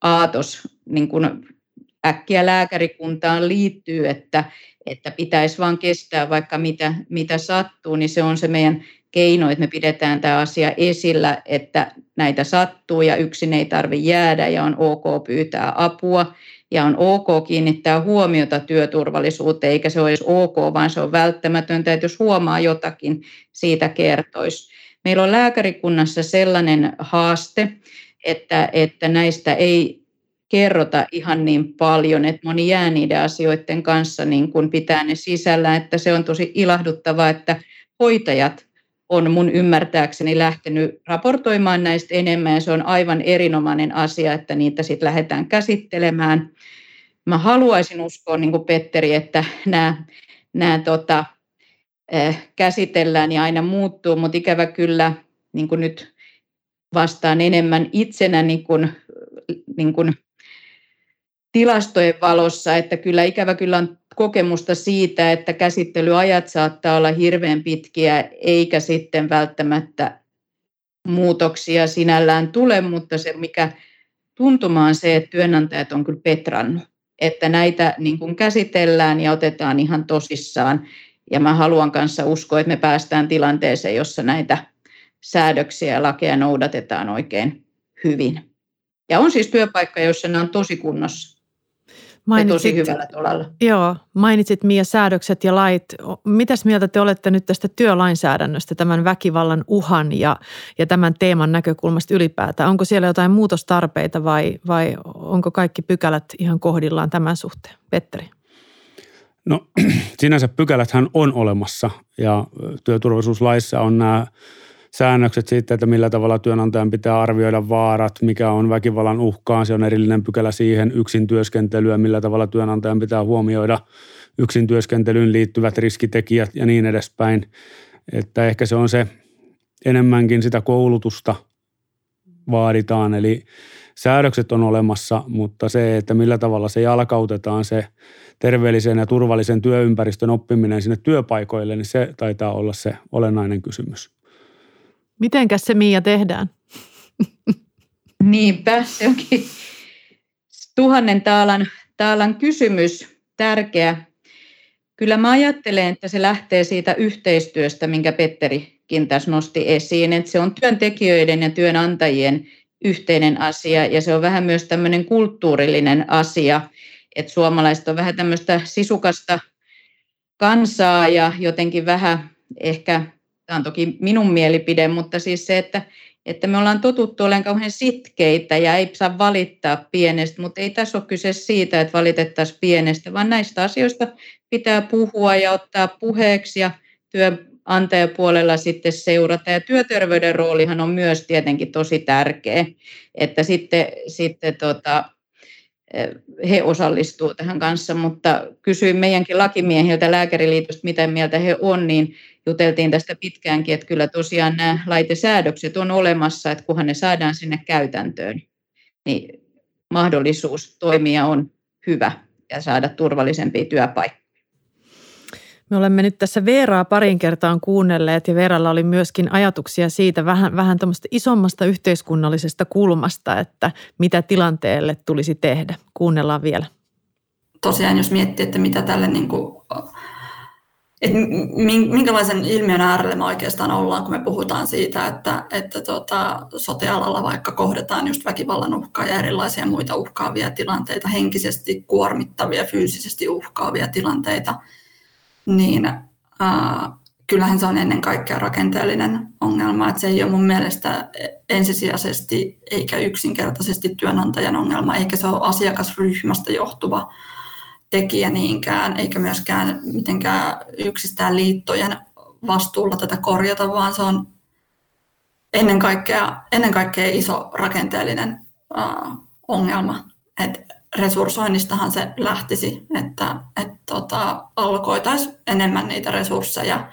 aatos 0.01 0.69
niin 0.89 1.09
kuin 1.09 1.56
äkkiä 2.09 2.47
lääkärikuntaan 2.47 3.49
liittyy, 3.49 4.09
että, 4.09 4.45
että 4.87 5.11
pitäisi 5.11 5.59
vaan 5.59 5.79
kestää 5.79 6.31
vaikka 6.31 6.59
mitä, 6.59 6.95
mitä 7.09 7.39
sattuu, 7.39 7.97
niin 7.97 8.09
se 8.09 8.23
on 8.23 8.37
se 8.39 8.49
meidän 8.49 8.85
keino, 9.11 9.51
että 9.51 9.61
me 9.61 9.67
pidetään 9.67 10.21
tämä 10.21 10.39
asia 10.39 10.73
esillä, 10.77 11.43
että 11.45 11.93
näitä 12.17 12.45
sattuu 12.45 13.03
ja 13.03 13.17
yksin 13.17 13.53
ei 13.53 13.65
tarvitse 13.65 14.11
jäädä 14.11 14.49
ja 14.49 14.65
on 14.65 14.77
ok 14.79 15.25
pyytää 15.27 15.73
apua 15.77 16.35
ja 16.71 16.85
on 16.85 16.97
ok 16.97 17.47
kiinnittää 17.47 18.01
huomiota 18.01 18.61
työturvallisuuteen, 18.61 19.73
eikä 19.73 19.91
se 19.91 20.01
ole 20.01 20.15
ok, 20.25 20.57
vaan 20.57 20.91
se 20.91 21.01
on 21.01 21.13
välttämätöntä, 21.13 21.93
että 21.93 22.05
jos 22.05 22.19
huomaa 22.19 22.61
jotakin, 22.61 23.23
siitä 23.53 23.89
kertoisi. 23.89 24.73
Meillä 25.05 25.23
on 25.23 25.33
lääkärikunnassa 25.33 26.23
sellainen 26.23 26.93
haaste, 26.99 27.73
että, 28.25 28.69
että 28.73 29.09
näistä 29.09 29.55
ei 29.55 30.06
kerrota 30.49 31.07
ihan 31.13 31.45
niin 31.45 31.75
paljon, 31.75 32.25
että 32.25 32.41
moni 32.45 32.69
jää 32.69 32.91
niiden 32.91 33.21
asioiden 33.21 33.83
kanssa 33.83 34.25
niin 34.25 34.53
kuin 34.53 34.71
pitää 34.71 35.05
ne 35.05 35.15
sisällä, 35.15 35.77
että 35.77 35.99
se 35.99 36.15
on 36.15 36.25
tosi 36.25 36.53
ilahduttavaa, 36.55 37.29
että 37.29 37.61
hoitajat 38.01 38.67
on 39.09 39.31
mun 39.31 39.49
ymmärtääkseni 39.49 40.39
lähtenyt 40.39 41.01
raportoimaan 41.07 41.85
näistä 41.85 42.15
enemmän 42.15 42.55
ja 42.55 42.61
se 42.61 42.73
on 42.73 42.87
aivan 42.87 43.23
erinomainen 43.23 43.95
asia, 43.95 44.33
että 44.33 44.55
niitä 44.55 44.83
sitten 44.83 45.07
lähdetään 45.07 45.49
käsittelemään. 45.49 46.51
Mä 47.27 47.39
haluaisin 47.39 48.01
uskoa, 48.01 48.37
niin 48.37 48.51
kuin 48.51 48.65
Petteri, 48.65 49.15
että 49.15 49.45
nämä, 49.67 50.05
nämä 50.53 50.79
tota, 50.79 51.25
eh, 52.13 52.49
käsitellään 52.57 53.33
ja 53.33 53.43
aina 53.43 53.63
muuttuu, 53.63 54.17
mutta 54.17 54.39
ikävä 54.39 54.67
kyllä 54.67 55.13
niin 55.53 55.69
kuin 55.69 55.81
nyt 55.81 56.15
vastaan 56.95 57.41
enemmän 57.41 57.89
itsenä 57.93 58.43
niin 58.43 58.65
kuin, 58.65 58.89
niin 59.77 59.93
kuin 59.93 60.15
tilastojen 61.57 62.15
valossa, 62.21 62.77
että 62.77 62.97
kyllä 62.97 63.25
ikävä 63.25 63.55
kyllä 63.55 63.79
on 63.79 63.99
kokemusta 64.17 64.75
siitä, 64.75 65.33
että 65.33 65.53
käsittelyajat 65.53 66.49
saattaa 66.49 66.97
olla 66.97 67.13
hirveän 67.13 67.63
pitkiä, 67.63 68.21
eikä 68.41 68.81
sitten 68.81 69.29
välttämättä 69.29 70.21
muutoksia 71.09 71.87
sinällään 71.87 72.53
tule, 72.53 72.81
mutta 72.81 73.19
se 73.19 73.33
mikä 73.37 73.73
tuntuma 74.35 74.87
on 74.87 74.95
se, 74.95 75.17
että 75.17 75.31
työnantajat 75.31 75.93
on 75.93 76.05
kyllä 76.05 76.21
petrannut, 76.25 76.83
että 77.21 77.49
näitä 77.49 77.95
niin 77.99 78.19
kuin 78.19 78.37
käsitellään 78.37 79.21
ja 79.21 79.33
otetaan 79.33 79.81
ihan 79.81 80.05
tosissaan. 80.05 80.87
Ja 81.31 81.41
mä 81.41 81.55
haluan 81.55 81.93
kanssa 81.93 82.27
uskoa, 82.27 82.61
että 82.61 82.73
me 82.73 82.77
päästään 82.77 83.29
tilanteeseen, 83.29 83.97
jossa 83.97 84.23
näitä 84.23 84.59
säädöksiä 85.25 85.93
ja 85.93 86.03
lakeja 86.03 86.37
noudatetaan 86.37 87.09
oikein 87.09 87.67
hyvin. 88.05 88.51
Ja 89.09 89.21
on 89.21 89.31
siis 89.31 89.47
työpaikka, 89.47 90.01
jossa 90.01 90.29
ne 90.29 90.39
on 90.39 90.49
tosi 90.49 90.77
kunnossa. 90.77 91.36
Mainitsit, 92.27 92.55
tosi 92.55 92.77
hyvällä 92.77 93.07
tolalla. 93.13 93.45
Joo, 93.61 93.97
mainitsit 94.15 94.65
Mia 94.65 94.85
säädökset 94.85 95.45
ja 95.45 95.55
lait. 95.55 95.85
Mitäs 96.25 96.65
mieltä 96.65 96.89
te 96.89 97.01
olette 97.01 97.31
nyt 97.31 97.47
tästä 97.47 97.69
työlainsäädännöstä, 97.77 98.75
tämän 98.75 99.05
väkivallan 99.05 99.65
uhan 99.67 100.13
ja, 100.13 100.37
ja 100.79 100.87
tämän 100.87 101.15
teeman 101.19 101.53
näkökulmasta 101.53 102.15
ylipäätään? 102.15 102.71
Onko 102.71 102.85
siellä 102.85 103.07
jotain 103.07 103.31
muutostarpeita 103.31 104.25
vai, 104.25 104.59
vai 104.67 104.97
onko 105.15 105.51
kaikki 105.51 105.83
pykälät 105.83 106.25
ihan 106.39 106.61
kohdillaan 106.61 107.11
tämän 107.11 107.37
suhteen? 107.37 107.75
Petteri. 107.91 108.31
No 109.45 109.67
sinänsä 110.21 110.49
pykäläthän 110.49 111.09
on 111.15 111.33
olemassa 111.33 111.91
ja 112.19 112.45
työturvallisuuslaissa 112.85 113.81
on 113.81 113.99
nämä 113.99 114.27
säännökset 114.95 115.49
siitä, 115.49 115.75
että 115.75 115.87
millä 115.87 116.11
tavalla 116.11 116.39
työnantajan 116.39 116.91
pitää 116.91 117.21
arvioida 117.21 117.69
vaarat, 117.69 118.13
mikä 118.23 118.51
on 118.51 118.69
väkivallan 118.69 119.21
uhkaa, 119.21 119.65
se 119.65 119.75
on 119.75 119.85
erillinen 119.85 120.23
pykälä 120.23 120.53
siihen, 120.53 120.93
yksin 120.95 121.27
työskentelyä, 121.27 121.99
millä 121.99 122.21
tavalla 122.21 122.47
työnantajan 122.47 122.99
pitää 122.99 123.25
huomioida 123.25 123.79
yksin 124.39 124.67
työskentelyyn 124.67 125.33
liittyvät 125.33 125.79
riskitekijät 125.79 126.51
ja 126.55 126.67
niin 126.67 126.87
edespäin. 126.87 127.51
Että 128.13 128.47
ehkä 128.47 128.67
se 128.67 128.77
on 128.77 128.89
se 128.89 129.07
enemmänkin 129.85 130.43
sitä 130.43 130.61
koulutusta 130.61 131.35
vaaditaan, 132.51 133.15
eli 133.15 133.45
säädökset 133.99 134.53
on 134.53 134.63
olemassa, 134.63 135.25
mutta 135.29 135.69
se, 135.69 135.97
että 135.97 136.15
millä 136.15 136.39
tavalla 136.39 136.69
se 136.69 136.81
jalkautetaan 136.81 137.65
se 137.65 137.87
terveellisen 138.39 138.99
ja 138.99 139.07
turvallisen 139.07 139.63
työympäristön 139.63 140.31
oppiminen 140.31 140.83
sinne 140.83 140.97
työpaikoille, 140.97 141.77
niin 141.77 141.85
se 141.85 142.15
taitaa 142.17 142.53
olla 142.53 142.73
se 142.73 142.97
olennainen 143.13 143.63
kysymys. 143.63 144.16
Mitenkäs 145.21 145.63
se 145.63 145.75
Miia 145.75 146.01
tehdään? 146.01 146.51
Niinpä, 148.23 148.85
se 148.85 149.07
onkin 149.07 149.45
tuhannen 150.75 151.23
taalan, 151.23 151.67
taalan 151.97 152.35
kysymys, 152.35 153.09
tärkeä. 153.37 153.97
Kyllä 154.97 155.17
mä 155.17 155.31
ajattelen, 155.31 155.87
että 155.87 156.09
se 156.09 156.23
lähtee 156.23 156.65
siitä 156.65 156.95
yhteistyöstä, 156.95 157.87
minkä 157.87 158.13
Petterikin 158.13 159.09
tässä 159.09 159.31
nosti 159.31 159.69
esiin, 159.69 160.13
että 160.13 160.31
se 160.31 160.41
on 160.41 160.55
työntekijöiden 160.55 161.43
ja 161.43 161.51
työnantajien 161.51 162.47
yhteinen 162.85 163.41
asia 163.41 163.87
ja 163.87 164.01
se 164.01 164.15
on 164.15 164.23
vähän 164.23 164.45
myös 164.45 164.65
tämmöinen 164.65 165.05
kulttuurillinen 165.05 166.11
asia, 166.11 166.61
että 167.17 167.33
suomalaiset 167.33 167.89
on 167.89 167.97
vähän 167.97 168.17
tämmöistä 168.17 168.61
sisukasta 168.65 169.39
kansaa 170.37 171.09
ja 171.09 171.33
jotenkin 171.39 171.87
vähän 171.87 172.31
ehkä 172.61 173.03
Tämä 173.47 173.57
on 173.57 173.65
toki 173.65 173.97
minun 174.01 174.33
mielipide, 174.33 174.89
mutta 174.89 175.19
siis 175.19 175.47
se, 175.47 175.59
että, 175.59 175.83
että 176.27 176.47
me 176.47 176.59
ollaan 176.59 176.81
totuttu 176.81 177.25
olemaan 177.25 177.45
kauhean 177.45 177.71
sitkeitä 177.71 178.57
ja 178.57 178.77
ei 178.77 178.91
saa 178.93 179.19
valittaa 179.19 179.85
pienestä, 179.93 180.43
mutta 180.43 180.61
ei 180.61 180.71
tässä 180.71 180.99
ole 180.99 181.07
kyse 181.07 181.33
siitä, 181.33 181.81
että 181.81 181.93
valitettaisiin 181.93 182.59
pienestä, 182.61 183.13
vaan 183.13 183.31
näistä 183.31 183.63
asioista 183.63 184.09
pitää 184.51 184.83
puhua 184.83 185.37
ja 185.37 185.53
ottaa 185.53 185.89
puheeksi 185.89 186.61
ja 186.61 186.71
työnantajapuolella 187.13 188.57
sitten 188.57 188.93
seurata. 188.93 189.51
Ja 189.51 189.61
työterveyden 189.61 190.35
roolihan 190.35 190.81
on 190.81 190.91
myös 190.91 191.27
tietenkin 191.27 191.73
tosi 191.73 191.99
tärkeä, 191.99 192.67
että 193.15 193.43
sitten, 193.43 193.87
sitten 194.07 194.57
tota, 194.57 195.05
he 196.49 196.63
osallistuu 196.63 197.35
tähän 197.35 197.59
kanssa, 197.59 197.95
mutta 197.95 198.47
kysyin 198.63 198.97
meidänkin 198.97 199.39
lakimiehiltä 199.39 200.11
lääkäriliitosta, 200.11 200.81
mitä 200.85 201.07
mieltä 201.07 201.39
he 201.39 201.57
on, 201.61 201.87
niin 201.87 202.15
juteltiin 202.47 202.91
tästä 202.91 203.17
pitkäänkin, 203.21 203.75
että 203.75 203.87
kyllä 203.87 204.09
tosiaan 204.09 204.57
nämä 204.57 204.79
laitesäädökset 204.87 205.77
on 205.77 205.91
olemassa, 205.91 206.51
että 206.51 206.65
kunhan 206.65 206.87
ne 206.87 206.95
saadaan 206.95 207.35
sinne 207.35 207.61
käytäntöön, 207.67 208.43
niin 209.07 209.43
mahdollisuus 209.91 210.79
toimia 210.79 211.27
on 211.27 211.51
hyvä 211.87 212.13
ja 212.51 212.61
saada 212.61 212.89
turvallisempia 212.89 213.65
työpaikkoja. 213.65 214.26
Me 215.71 215.77
olemme 215.77 216.03
nyt 216.03 216.19
tässä 216.19 216.45
Veeraa 216.45 216.85
parin 216.85 217.19
kertaan 217.19 217.61
kuunnelleet 217.61 218.29
ja 218.29 218.35
Veeralla 218.35 218.71
oli 218.71 218.83
myöskin 218.83 219.33
ajatuksia 219.33 219.91
siitä 219.91 220.25
vähän, 220.25 220.57
vähän 220.57 220.79
isommasta 221.11 221.65
yhteiskunnallisesta 221.65 222.65
kulmasta, 222.65 223.41
että 223.41 223.71
mitä 223.99 224.23
tilanteelle 224.23 224.97
tulisi 225.07 225.35
tehdä. 225.35 225.75
Kuunnellaan 225.95 226.43
vielä. 226.43 226.67
Tosiaan 227.61 227.97
jos 227.97 228.11
miettii, 228.11 228.45
että 228.45 228.59
mitä 228.59 228.83
tälle 228.83 229.09
niin 229.09 229.29
kuin, 229.29 229.63
että 231.03 231.19
minkälaisen 231.91 232.45
ilmiön 232.45 232.81
äärelle 232.81 233.15
me 233.15 233.25
oikeastaan 233.25 233.71
ollaan, 233.71 234.03
kun 234.03 234.13
me 234.13 234.25
puhutaan 234.25 234.67
siitä, 234.67 235.07
että, 235.07 235.47
että 235.51 235.81
tota, 235.81 236.47
sote-alalla 236.57 237.23
vaikka 237.23 237.53
kohdetaan 237.53 238.07
just 238.07 238.25
väkivallan 238.25 238.75
uhkaa 238.75 239.07
ja 239.07 239.19
erilaisia 239.19 239.67
muita 239.67 239.97
uhkaavia 239.97 240.51
tilanteita, 240.51 241.09
henkisesti 241.09 241.85
kuormittavia, 241.87 242.65
fyysisesti 242.65 243.29
uhkaavia 243.29 243.89
tilanteita– 243.89 244.55
niin 245.47 245.87
äh, 245.87 246.93
kyllähän 247.27 247.59
se 247.59 247.67
on 247.67 247.79
ennen 247.79 248.01
kaikkea 248.01 248.39
rakenteellinen 248.39 249.29
ongelma. 249.41 249.89
Että 249.89 250.01
se 250.01 250.07
ei 250.07 250.23
ole 250.23 250.31
mun 250.31 250.45
mielestä 250.45 251.11
ensisijaisesti 251.49 252.59
eikä 252.71 252.99
yksinkertaisesti 252.99 253.95
työnantajan 253.95 254.57
ongelma, 254.57 254.97
eikä 254.97 255.17
se 255.17 255.27
ole 255.27 255.49
asiakasryhmästä 255.49 256.53
johtuva 256.53 257.13
tekijä 257.91 258.31
niinkään, 258.31 258.97
eikä 258.97 259.19
myöskään 259.19 259.81
mitenkään 259.83 260.61
yksistään 260.79 261.37
liittojen 261.37 261.97
vastuulla 262.47 262.97
tätä 262.97 263.17
korjata, 263.17 263.69
vaan 263.69 263.95
se 263.95 264.03
on 264.03 264.27
ennen 265.53 265.79
kaikkea, 265.79 266.43
ennen 266.53 266.73
kaikkea 266.73 267.11
iso 267.11 267.51
rakenteellinen 267.55 268.47
äh, 268.79 269.13
ongelma. 269.49 270.05
Et 270.45 270.67
resurssoinnistahan 270.99 271.93
se 271.93 272.13
lähtisi, 272.17 272.87
että, 272.95 273.41
että 273.63 273.77
tota, 273.87 274.49
alkoitaisiin 274.57 275.35
enemmän 275.47 275.89
niitä 275.89 276.11
resursseja 276.11 276.93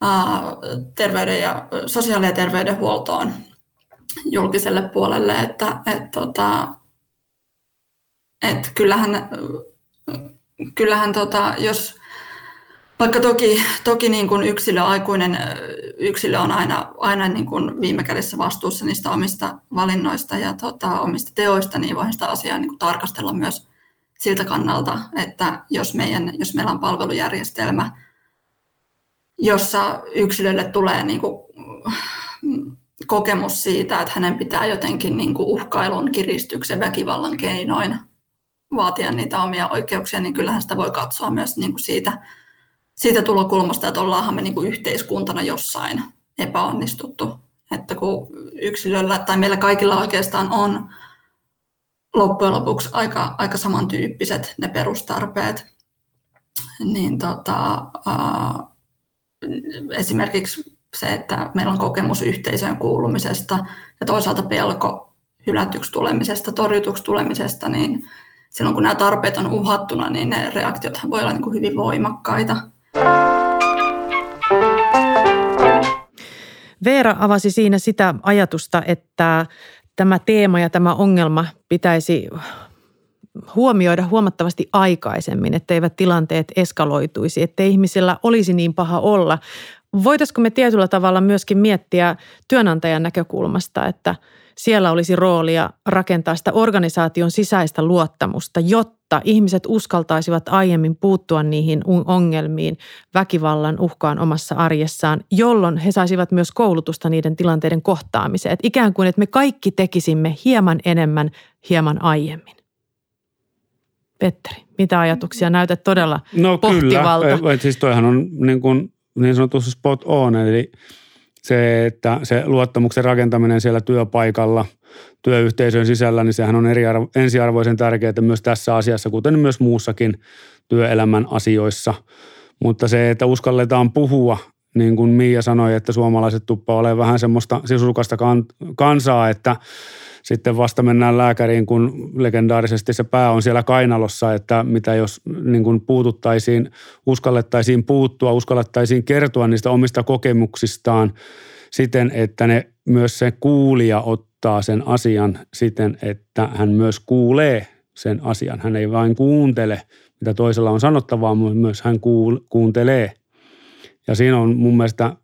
ää, 0.00 0.42
terveyden 0.94 1.40
ja, 1.40 1.68
sosiaali- 1.86 2.26
ja 2.26 2.32
terveydenhuoltoon 2.32 3.32
julkiselle 4.24 4.82
puolelle, 4.88 5.32
että 5.32 5.80
et, 5.86 6.10
tota, 6.10 6.68
et 8.42 8.72
kyllähän, 8.74 9.28
kyllähän 10.74 11.12
tota, 11.12 11.54
jos 11.58 11.99
vaikka 13.00 13.20
toki, 13.20 13.62
toki 13.84 14.08
niin 14.08 14.28
kuin 14.28 14.42
yksilö, 14.42 14.82
aikuinen 14.82 15.38
yksilö 15.98 16.40
on 16.40 16.52
aina, 16.52 16.92
aina 16.98 17.28
niin 17.28 17.46
kuin 17.46 17.80
viime 17.80 18.04
kädessä 18.04 18.38
vastuussa 18.38 18.84
niistä 18.84 19.10
omista 19.10 19.58
valinnoista 19.74 20.38
ja 20.38 20.54
tota, 20.54 21.00
omista 21.00 21.30
teoista, 21.34 21.78
niin 21.78 21.96
voin 21.96 22.12
sitä 22.12 22.26
asiaa 22.26 22.58
niin 22.58 22.68
kuin 22.68 22.78
tarkastella 22.78 23.32
myös 23.32 23.68
siltä 24.18 24.44
kannalta, 24.44 24.98
että 25.22 25.64
jos, 25.70 25.94
meidän, 25.94 26.32
jos 26.38 26.54
meillä 26.54 26.72
on 26.72 26.80
palvelujärjestelmä, 26.80 27.90
jossa 29.38 30.02
yksilölle 30.14 30.64
tulee 30.64 31.04
niin 31.04 31.20
kuin 31.20 31.40
kokemus 33.06 33.62
siitä, 33.62 34.00
että 34.00 34.12
hänen 34.14 34.38
pitää 34.38 34.66
jotenkin 34.66 35.16
niin 35.16 35.34
kuin 35.34 35.48
uhkailun, 35.48 36.12
kiristyksen, 36.12 36.80
väkivallan 36.80 37.36
keinoin 37.36 37.98
vaatia 38.76 39.12
niitä 39.12 39.42
omia 39.42 39.68
oikeuksia, 39.68 40.20
niin 40.20 40.34
kyllähän 40.34 40.62
sitä 40.62 40.76
voi 40.76 40.90
katsoa 40.90 41.30
myös 41.30 41.56
niin 41.56 41.70
kuin 41.70 41.82
siitä, 41.82 42.18
siitä 43.00 43.22
tulokulmasta, 43.22 43.88
että 43.88 44.00
ollaanhan 44.00 44.34
me 44.34 44.42
niin 44.42 44.54
kuin 44.54 44.68
yhteiskuntana 44.68 45.42
jossain 45.42 46.02
epäonnistuttu. 46.38 47.40
Että 47.70 47.94
kun 47.94 48.28
yksilöllä 48.62 49.18
tai 49.18 49.36
meillä 49.36 49.56
kaikilla 49.56 50.00
oikeastaan 50.00 50.52
on 50.52 50.88
loppujen 52.14 52.52
lopuksi 52.52 52.88
aika, 52.92 53.34
aika 53.38 53.58
samantyyppiset 53.58 54.54
ne 54.58 54.68
perustarpeet, 54.68 55.66
niin 56.84 57.18
tota, 57.18 57.86
äh, 58.08 58.66
esimerkiksi 59.90 60.78
se, 60.96 61.06
että 61.06 61.50
meillä 61.54 61.72
on 61.72 61.78
kokemus 61.78 62.22
yhteisöön 62.22 62.76
kuulumisesta 62.76 63.58
ja 64.00 64.06
toisaalta 64.06 64.42
pelko 64.42 65.16
hylätyksi 65.46 65.92
tulemisesta, 65.92 66.52
torjutuksi 66.52 67.04
tulemisesta, 67.04 67.68
niin 67.68 68.08
silloin 68.50 68.74
kun 68.74 68.82
nämä 68.82 68.94
tarpeet 68.94 69.36
on 69.36 69.46
uhattuna, 69.46 70.10
niin 70.10 70.30
ne 70.30 70.50
reaktiot 70.54 70.98
voi 71.10 71.20
olla 71.20 71.32
niin 71.32 71.42
kuin 71.42 71.56
hyvin 71.56 71.76
voimakkaita. 71.76 72.69
Veera 76.84 77.16
avasi 77.18 77.50
siinä 77.50 77.78
sitä 77.78 78.14
ajatusta, 78.22 78.82
että 78.86 79.46
tämä 79.96 80.18
teema 80.18 80.60
ja 80.60 80.70
tämä 80.70 80.94
ongelma 80.94 81.46
pitäisi 81.68 82.28
huomioida 83.54 84.06
huomattavasti 84.06 84.68
aikaisemmin, 84.72 85.54
etteivät 85.54 85.96
tilanteet 85.96 86.52
eskaloituisi, 86.56 87.42
ettei 87.42 87.70
ihmisillä 87.70 88.16
olisi 88.22 88.52
niin 88.52 88.74
paha 88.74 89.00
olla. 89.00 89.38
Voitaisiko 90.04 90.40
me 90.40 90.50
tietyllä 90.50 90.88
tavalla 90.88 91.20
myöskin 91.20 91.58
miettiä 91.58 92.16
työnantajan 92.48 93.02
näkökulmasta, 93.02 93.86
että 93.86 94.14
siellä 94.58 94.90
olisi 94.90 95.16
roolia 95.16 95.70
rakentaa 95.86 96.36
sitä 96.36 96.52
organisaation 96.52 97.30
sisäistä 97.30 97.82
luottamusta, 97.82 98.60
jotta 98.60 99.20
ihmiset 99.24 99.62
uskaltaisivat 99.68 100.48
aiemmin 100.48 100.96
puuttua 100.96 101.42
niihin 101.42 101.82
ongelmiin, 102.06 102.78
väkivallan 103.14 103.80
uhkaan 103.80 104.18
omassa 104.18 104.54
arjessaan, 104.54 105.20
jolloin 105.30 105.76
he 105.76 105.92
saisivat 105.92 106.32
myös 106.32 106.52
koulutusta 106.52 107.08
niiden 107.10 107.36
tilanteiden 107.36 107.82
kohtaamiseen. 107.82 108.52
Että 108.52 108.66
ikään 108.66 108.94
kuin, 108.94 109.08
että 109.08 109.18
me 109.18 109.26
kaikki 109.26 109.70
tekisimme 109.70 110.34
hieman 110.44 110.80
enemmän, 110.84 111.30
hieman 111.70 112.02
aiemmin. 112.02 112.56
Petteri, 114.18 114.62
mitä 114.78 115.00
ajatuksia 115.00 115.50
näytät 115.50 115.84
todella 115.84 116.20
no, 116.36 116.58
pohtivalta? 116.58 117.38
Kyllä, 117.38 117.56
siis 117.56 117.76
toihan 117.76 118.04
on 118.04 118.28
niin, 118.32 118.60
kuin, 118.60 118.92
niin 119.14 119.34
sanotusti 119.34 119.70
spot 119.70 120.02
on, 120.04 120.36
eli 120.36 120.72
se, 121.42 121.86
että 121.86 122.20
se 122.22 122.42
luottamuksen 122.46 123.04
rakentaminen 123.04 123.60
siellä 123.60 123.80
työpaikalla, 123.80 124.66
työyhteisön 125.22 125.86
sisällä, 125.86 126.24
niin 126.24 126.34
sehän 126.34 126.56
on 126.56 126.66
eri, 126.66 126.82
ensiarvoisen 127.16 127.76
tärkeää 127.76 128.12
myös 128.20 128.42
tässä 128.42 128.76
asiassa, 128.76 129.10
kuten 129.10 129.38
myös 129.38 129.60
muussakin 129.60 130.20
työelämän 130.68 131.26
asioissa. 131.30 131.94
Mutta 132.64 132.88
se, 132.88 133.10
että 133.10 133.26
uskalletaan 133.26 133.92
puhua, 133.92 134.38
niin 134.74 134.96
kuin 134.96 135.10
Miia 135.10 135.42
sanoi, 135.42 135.74
että 135.74 135.92
suomalaiset 135.92 136.46
tuppa 136.46 136.74
ole 136.76 136.96
vähän 136.96 137.18
semmoista 137.18 137.60
sisukasta 137.64 138.16
kansaa, 138.76 139.30
että 139.30 139.56
sitten 140.22 140.56
vasta 140.56 140.82
mennään 140.82 141.18
lääkäriin, 141.18 141.66
kun 141.66 142.10
legendaarisesti 142.14 142.92
se 142.92 143.04
pää 143.04 143.30
on 143.30 143.42
siellä 143.42 143.62
kainalossa, 143.62 144.34
että 144.34 144.62
mitä 144.62 144.94
jos 144.94 145.20
niin 145.44 145.64
kuin 145.64 145.80
puututtaisiin, 145.80 146.70
uskallettaisiin 147.06 147.84
puuttua, 147.84 148.32
uskallettaisiin 148.32 149.04
kertoa 149.04 149.48
niistä 149.48 149.70
omista 149.70 150.02
kokemuksistaan 150.02 151.12
siten, 151.70 152.10
että 152.14 152.46
ne 152.46 152.66
myös 152.88 153.18
se 153.18 153.32
kuulija 153.40 154.00
ottaa 154.00 154.62
sen 154.62 154.82
asian 154.86 155.38
siten, 155.54 155.98
että 156.02 156.48
hän 156.54 156.68
myös 156.68 157.00
kuulee 157.00 157.66
sen 157.96 158.20
asian. 158.22 158.60
Hän 158.60 158.76
ei 158.76 158.90
vain 158.90 159.14
kuuntele, 159.14 159.82
mitä 160.20 160.34
toisella 160.34 160.70
on 160.70 160.80
sanottavaa, 160.80 161.34
mutta 161.34 161.54
myös 161.54 161.82
hän 161.82 162.00
kuuntelee. 162.48 163.12
Ja 164.06 164.14
siinä 164.14 164.38
on 164.38 164.56
mun 164.56 164.76
mielestä 164.76 165.16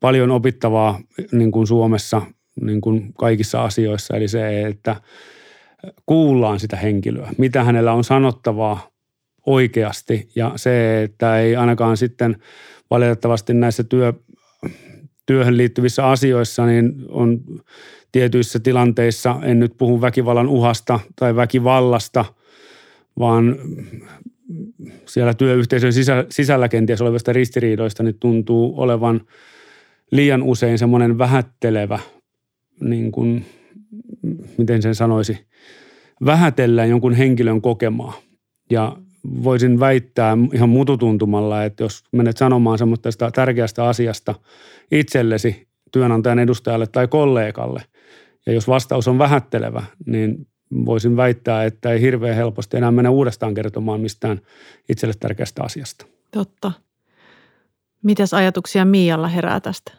paljon 0.00 0.30
opittavaa 0.30 1.00
niin 1.32 1.52
kuin 1.52 1.66
Suomessa 1.66 2.22
niin 2.60 2.80
kuin 2.80 3.14
kaikissa 3.18 3.64
asioissa. 3.64 4.16
Eli 4.16 4.28
se, 4.28 4.62
että 4.62 4.96
kuullaan 6.06 6.60
sitä 6.60 6.76
henkilöä, 6.76 7.30
mitä 7.38 7.64
hänellä 7.64 7.92
on 7.92 8.04
sanottavaa 8.04 8.90
oikeasti. 9.46 10.28
Ja 10.36 10.52
se, 10.56 11.02
että 11.02 11.38
ei 11.38 11.56
ainakaan 11.56 11.96
sitten 11.96 12.36
valitettavasti 12.90 13.54
näissä 13.54 13.84
työ, 13.84 14.12
työhön 15.26 15.56
liittyvissä 15.56 16.06
asioissa, 16.08 16.66
niin 16.66 16.92
on 17.08 17.40
tietyissä 18.12 18.60
tilanteissa, 18.60 19.36
en 19.42 19.58
nyt 19.58 19.74
puhu 19.78 20.00
väkivallan 20.00 20.48
uhasta 20.48 21.00
tai 21.16 21.36
väkivallasta, 21.36 22.24
vaan 23.18 23.56
siellä 25.06 25.34
työyhteisön 25.34 25.92
sisällä 26.30 26.68
kenties 26.68 27.00
olevista 27.00 27.32
ristiriidoista 27.32 28.02
niin 28.02 28.18
tuntuu 28.20 28.74
olevan 28.80 29.20
liian 30.10 30.42
usein 30.42 30.78
semmoinen 30.78 31.18
vähättelevä 31.18 31.98
niin 32.80 33.12
kuin, 33.12 33.46
miten 34.58 34.82
sen 34.82 34.94
sanoisi, 34.94 35.46
vähätellä 36.24 36.84
jonkun 36.84 37.14
henkilön 37.14 37.60
kokemaa. 37.60 38.12
Ja 38.70 38.96
voisin 39.44 39.80
väittää 39.80 40.36
ihan 40.52 40.68
mututuntumalla, 40.68 41.64
että 41.64 41.84
jos 41.84 42.04
menet 42.12 42.36
sanomaan 42.36 42.78
semmoista 42.78 43.30
tärkeästä 43.34 43.84
asiasta 43.84 44.34
itsellesi, 44.90 45.68
työnantajan 45.92 46.38
edustajalle 46.38 46.86
tai 46.86 47.08
kollegalle, 47.08 47.82
ja 48.46 48.52
jos 48.52 48.68
vastaus 48.68 49.08
on 49.08 49.18
vähättelevä, 49.18 49.82
niin 50.06 50.46
voisin 50.86 51.16
väittää, 51.16 51.64
että 51.64 51.90
ei 51.90 52.00
hirveän 52.00 52.36
helposti 52.36 52.76
enää 52.76 52.90
mennä 52.90 53.10
uudestaan 53.10 53.54
kertomaan 53.54 54.00
mistään 54.00 54.40
itselle 54.88 55.14
tärkeästä 55.20 55.62
asiasta. 55.62 56.06
Totta. 56.30 56.72
Mitäs 58.02 58.34
ajatuksia 58.34 58.84
Mialla 58.84 59.28
herää 59.28 59.60
tästä? 59.60 59.92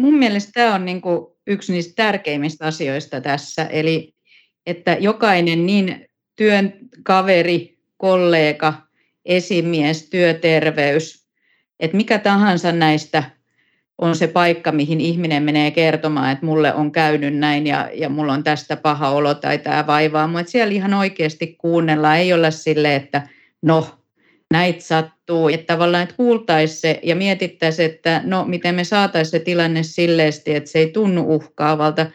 Mun 0.00 0.14
mielestä 0.14 0.50
tämä 0.54 0.74
on 0.74 0.84
niin 0.84 1.00
kuin 1.00 1.26
yksi 1.46 1.72
niistä 1.72 1.92
tärkeimmistä 1.96 2.66
asioista 2.66 3.20
tässä. 3.20 3.64
Eli 3.64 4.14
että 4.66 4.96
jokainen 5.00 5.66
niin 5.66 6.08
työn 6.36 6.72
kaveri, 7.02 7.78
kollega, 7.96 8.74
esimies, 9.24 10.10
työterveys, 10.10 11.26
että 11.80 11.96
mikä 11.96 12.18
tahansa 12.18 12.72
näistä 12.72 13.22
on 13.98 14.16
se 14.16 14.26
paikka, 14.26 14.72
mihin 14.72 15.00
ihminen 15.00 15.42
menee 15.42 15.70
kertomaan, 15.70 16.32
että 16.32 16.46
mulle 16.46 16.74
on 16.74 16.92
käynyt 16.92 17.36
näin 17.36 17.66
ja, 17.66 17.90
ja 17.94 18.08
mulla 18.08 18.32
on 18.32 18.44
tästä 18.44 18.76
paha 18.76 19.10
olo 19.10 19.34
tai 19.34 19.58
tämä 19.58 19.86
vaivaa. 19.86 20.26
Mutta 20.26 20.50
siellä 20.50 20.74
ihan 20.74 20.94
oikeasti 20.94 21.46
kuunnellaan, 21.58 22.18
ei 22.18 22.32
olla 22.32 22.50
sille, 22.50 22.96
että 22.96 23.28
no, 23.62 24.03
näitä 24.54 24.80
sattuu. 24.80 25.48
Että 25.48 25.74
tavallaan, 25.74 26.02
että 26.02 26.16
kuultaisiin 26.16 26.80
se 26.80 27.00
ja 27.02 27.16
mietittäisiin, 27.16 27.90
että 27.90 28.20
no, 28.24 28.44
miten 28.44 28.74
me 28.74 28.84
saataisiin 28.84 29.30
se 29.30 29.38
tilanne 29.38 29.82
silleesti, 29.82 30.54
että 30.54 30.70
se 30.70 30.78
ei 30.78 30.90
tunnu 30.90 31.34
uhkaavalta. 31.34 32.06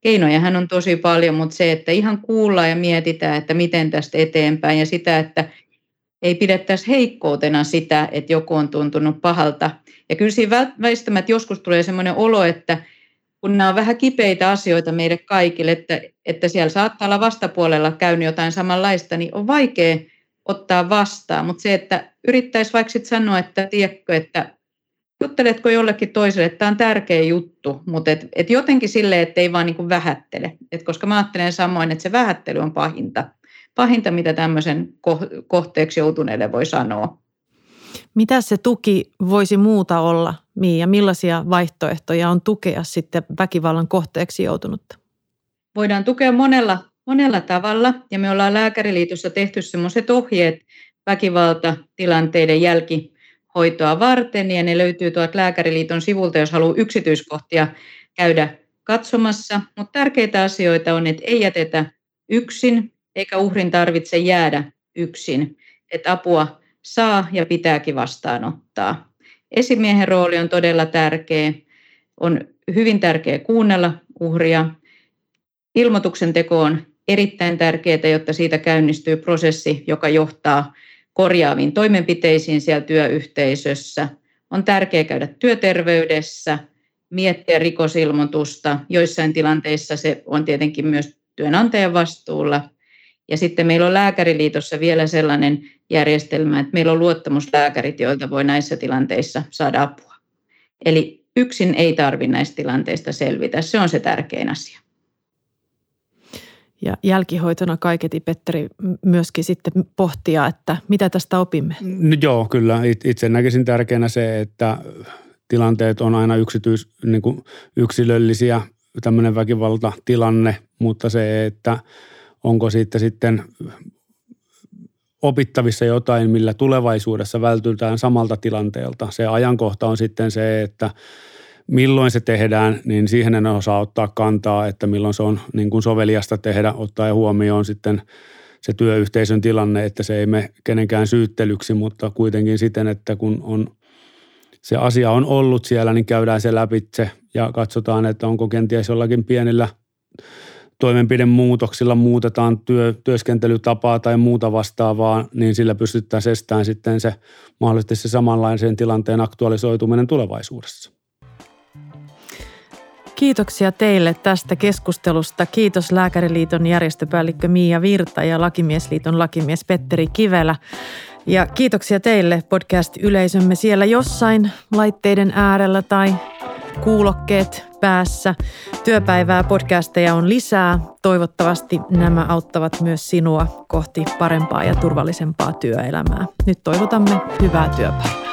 Keinojahan 0.00 0.56
on 0.56 0.68
tosi 0.68 0.96
paljon, 0.96 1.34
mutta 1.34 1.56
se, 1.56 1.72
että 1.72 1.92
ihan 1.92 2.18
kuullaan 2.18 2.70
ja 2.70 2.76
mietitään, 2.76 3.36
että 3.36 3.54
miten 3.54 3.90
tästä 3.90 4.18
eteenpäin 4.18 4.78
ja 4.78 4.86
sitä, 4.86 5.18
että 5.18 5.44
ei 6.22 6.34
pidettäisi 6.34 6.88
heikkoutena 6.88 7.64
sitä, 7.64 8.08
että 8.12 8.32
joku 8.32 8.54
on 8.54 8.68
tuntunut 8.68 9.20
pahalta. 9.20 9.70
Ja 10.08 10.16
kyllä 10.16 10.30
siinä 10.30 10.72
väistämättä 10.82 11.32
joskus 11.32 11.60
tulee 11.60 11.82
sellainen 11.82 12.14
olo, 12.14 12.44
että 12.44 12.78
kun 13.40 13.58
nämä 13.58 13.68
on 13.68 13.74
vähän 13.74 13.96
kipeitä 13.96 14.50
asioita 14.50 14.92
meille 14.92 15.18
kaikille, 15.18 15.72
että, 15.72 16.00
että 16.26 16.48
siellä 16.48 16.68
saattaa 16.68 17.06
olla 17.06 17.20
vastapuolella 17.20 17.92
käynyt 17.92 18.26
jotain 18.26 18.52
samanlaista, 18.52 19.16
niin 19.16 19.34
on 19.34 19.46
vaikea 19.46 19.96
ottaa 20.48 20.88
vastaan, 20.88 21.46
mutta 21.46 21.62
se, 21.62 21.74
että 21.74 22.12
yrittäisi 22.28 22.72
vaikka 22.72 22.90
sitten 22.90 23.08
sanoa, 23.08 23.38
että 23.38 23.66
tiedätkö, 23.66 24.16
että 24.16 24.56
jutteletko 25.22 25.68
jollekin 25.68 26.08
toiselle, 26.08 26.46
että 26.46 26.58
tämä 26.58 26.70
on 26.70 26.76
tärkeä 26.76 27.22
juttu, 27.22 27.82
mutta 27.86 28.10
et, 28.10 28.28
et 28.36 28.50
jotenkin 28.50 28.88
silleen, 28.88 29.22
että 29.22 29.40
ei 29.40 29.52
vaan 29.52 29.66
niin 29.66 29.88
vähättele. 29.88 30.56
Et 30.72 30.82
koska 30.82 31.06
mä 31.06 31.16
ajattelen 31.16 31.52
samoin, 31.52 31.90
että 31.90 32.02
se 32.02 32.12
vähättely 32.12 32.58
on 32.58 32.72
pahinta. 32.72 33.24
Pahinta, 33.74 34.10
mitä 34.10 34.32
tämmöisen 34.32 34.88
kohteeksi 35.46 36.00
joutuneelle 36.00 36.52
voi 36.52 36.66
sanoa. 36.66 37.18
Mitä 38.14 38.40
se 38.40 38.56
tuki 38.56 39.12
voisi 39.28 39.56
muuta 39.56 40.00
olla, 40.00 40.34
Miia? 40.54 40.86
Millaisia 40.86 41.44
vaihtoehtoja 41.50 42.30
on 42.30 42.40
tukea 42.40 42.84
sitten 42.84 43.22
väkivallan 43.38 43.88
kohteeksi 43.88 44.42
joutunutta? 44.42 44.98
Voidaan 45.76 46.04
tukea 46.04 46.32
monella 46.32 46.78
monella 47.06 47.40
tavalla 47.40 47.94
ja 48.10 48.18
me 48.18 48.30
ollaan 48.30 48.54
Lääkäriliitossa 48.54 49.30
tehty 49.30 49.62
sellaiset 49.62 50.10
ohjeet 50.10 50.60
väkivaltatilanteiden 51.06 52.60
jälkihoidosta 52.60 53.16
hoitoa 53.56 53.98
varten 53.98 54.50
ja 54.50 54.62
ne 54.62 54.78
löytyy 54.78 55.10
tuolta 55.10 55.36
Lääkäriliiton 55.38 56.02
sivulta, 56.02 56.38
jos 56.38 56.52
haluaa 56.52 56.74
yksityiskohtia 56.76 57.68
käydä 58.14 58.48
katsomassa. 58.84 59.60
Mutta 59.76 59.92
tärkeitä 59.92 60.42
asioita 60.42 60.94
on, 60.94 61.06
että 61.06 61.22
ei 61.26 61.40
jätetä 61.40 61.90
yksin 62.28 62.92
eikä 63.14 63.38
uhrin 63.38 63.70
tarvitse 63.70 64.16
jäädä 64.16 64.72
yksin, 64.96 65.56
että 65.92 66.12
apua 66.12 66.60
saa 66.82 67.28
ja 67.32 67.46
pitääkin 67.46 67.94
vastaanottaa. 67.94 69.12
Esimiehen 69.50 70.08
rooli 70.08 70.38
on 70.38 70.48
todella 70.48 70.86
tärkeä. 70.86 71.52
On 72.20 72.40
hyvin 72.74 73.00
tärkeää 73.00 73.38
kuunnella 73.38 73.92
uhria. 74.20 74.70
Ilmoituksen 75.74 76.32
teko 76.32 76.60
on 76.60 76.86
erittäin 77.08 77.58
tärkeää, 77.58 78.08
jotta 78.12 78.32
siitä 78.32 78.58
käynnistyy 78.58 79.16
prosessi, 79.16 79.84
joka 79.86 80.08
johtaa 80.08 80.72
korjaaviin 81.12 81.72
toimenpiteisiin 81.72 82.60
siellä 82.60 82.80
työyhteisössä. 82.86 84.08
On 84.50 84.64
tärkeää 84.64 85.04
käydä 85.04 85.26
työterveydessä, 85.26 86.58
miettiä 87.10 87.58
rikosilmoitusta. 87.58 88.80
Joissain 88.88 89.32
tilanteissa 89.32 89.96
se 89.96 90.22
on 90.26 90.44
tietenkin 90.44 90.86
myös 90.86 91.16
työnantajan 91.36 91.92
vastuulla. 91.92 92.60
Ja 93.28 93.36
sitten 93.36 93.66
meillä 93.66 93.86
on 93.86 93.94
Lääkäriliitossa 93.94 94.80
vielä 94.80 95.06
sellainen 95.06 95.70
järjestelmä, 95.90 96.60
että 96.60 96.72
meillä 96.72 96.92
on 96.92 96.98
luottamuslääkärit, 96.98 98.00
joilta 98.00 98.30
voi 98.30 98.44
näissä 98.44 98.76
tilanteissa 98.76 99.42
saada 99.50 99.82
apua. 99.82 100.14
Eli 100.84 101.26
yksin 101.36 101.74
ei 101.74 101.92
tarvitse 101.92 102.32
näistä 102.32 102.56
tilanteista 102.56 103.12
selvitä. 103.12 103.62
Se 103.62 103.80
on 103.80 103.88
se 103.88 104.00
tärkein 104.00 104.48
asia. 104.48 104.85
Ja 106.82 106.96
jälkihoitona 107.02 107.76
kaiketi, 107.76 108.20
Petteri, 108.20 108.68
myöskin 109.04 109.44
sitten 109.44 109.72
pohtia, 109.96 110.46
että 110.46 110.76
mitä 110.88 111.10
tästä 111.10 111.40
opimme. 111.40 111.76
No 111.80 112.16
joo, 112.22 112.46
kyllä. 112.50 112.80
Itse 113.04 113.28
näkisin 113.28 113.64
tärkeänä 113.64 114.08
se, 114.08 114.40
että 114.40 114.78
tilanteet 115.48 116.00
on 116.00 116.14
aina 116.14 116.36
yksityis, 116.36 116.88
niin 117.04 117.22
kuin 117.22 117.44
yksilöllisiä, 117.76 118.60
tämmöinen 119.00 119.34
väkivaltatilanne, 119.34 120.56
mutta 120.78 121.10
se, 121.10 121.46
että 121.46 121.78
onko 122.44 122.70
siitä 122.70 122.98
sitten 122.98 123.44
opittavissa 125.22 125.84
jotain, 125.84 126.30
millä 126.30 126.54
tulevaisuudessa 126.54 127.40
vältytään 127.40 127.98
samalta 127.98 128.36
tilanteelta. 128.36 129.08
Se 129.10 129.26
ajankohta 129.26 129.86
on 129.86 129.96
sitten 129.96 130.30
se, 130.30 130.62
että 130.62 130.90
milloin 131.66 132.10
se 132.10 132.20
tehdään, 132.20 132.80
niin 132.84 133.08
siihen 133.08 133.34
en 133.34 133.46
osaa 133.46 133.80
ottaa 133.80 134.08
kantaa, 134.08 134.66
että 134.66 134.86
milloin 134.86 135.14
se 135.14 135.22
on 135.22 135.40
niin 135.52 135.70
kuin 135.70 135.82
soveliasta 135.82 136.38
tehdä, 136.38 136.72
ottaa 136.72 137.14
huomioon 137.14 137.64
sitten 137.64 138.02
se 138.60 138.72
työyhteisön 138.72 139.40
tilanne, 139.40 139.84
että 139.84 140.02
se 140.02 140.18
ei 140.18 140.26
mene 140.26 140.50
kenenkään 140.64 141.06
syyttelyksi, 141.06 141.74
mutta 141.74 142.10
kuitenkin 142.10 142.58
siten, 142.58 142.86
että 142.86 143.16
kun 143.16 143.38
on 143.42 143.66
se 144.62 144.76
asia 144.76 145.10
on 145.10 145.24
ollut 145.24 145.64
siellä, 145.64 145.92
niin 145.92 146.04
käydään 146.04 146.40
se 146.40 146.54
läpitse 146.54 147.10
ja 147.34 147.50
katsotaan, 147.52 148.06
että 148.06 148.26
onko 148.26 148.48
kenties 148.48 148.88
jollakin 148.88 149.24
pienillä 149.24 149.68
toimenpidemuutoksilla 150.80 151.94
muutetaan 151.94 152.58
työ, 152.58 152.94
työskentelytapaa 153.04 153.98
tai 153.98 154.16
muuta 154.16 154.52
vastaavaa, 154.52 155.28
niin 155.34 155.54
sillä 155.54 155.74
pystytään 155.74 156.22
estämään 156.30 156.64
sitten 156.64 157.00
se 157.00 157.14
mahdollisesti 157.60 157.96
se 157.96 158.08
samanlaisen 158.08 158.76
tilanteen 158.76 159.20
aktualisoituminen 159.20 160.06
tulevaisuudessa. 160.06 160.95
Kiitoksia 163.16 163.72
teille 163.72 164.14
tästä 164.22 164.56
keskustelusta. 164.56 165.46
Kiitos 165.46 165.92
Lääkäriliiton 165.92 166.66
järjestöpäällikkö 166.66 167.48
Miia 167.48 167.82
Virta 167.82 168.24
ja 168.24 168.40
Lakimiesliiton 168.40 169.18
lakimies 169.18 169.64
Petteri 169.64 170.06
Kivelä. 170.06 170.56
Ja 171.26 171.46
kiitoksia 171.46 172.00
teille 172.00 172.42
podcast-yleisömme 172.48 173.54
siellä 173.54 173.84
jossain 173.84 174.50
laitteiden 174.72 175.32
äärellä 175.34 175.82
tai 175.82 176.14
kuulokkeet 176.80 177.66
päässä. 177.80 178.34
Työpäivää 178.84 179.44
podcasteja 179.44 180.14
on 180.14 180.28
lisää. 180.28 180.78
Toivottavasti 181.02 181.80
nämä 181.90 182.26
auttavat 182.28 182.80
myös 182.80 183.10
sinua 183.10 183.64
kohti 183.68 184.04
parempaa 184.18 184.64
ja 184.64 184.74
turvallisempaa 184.74 185.52
työelämää. 185.52 186.26
Nyt 186.46 186.58
toivotamme 186.64 187.20
hyvää 187.42 187.68
työpäivää. 187.76 188.26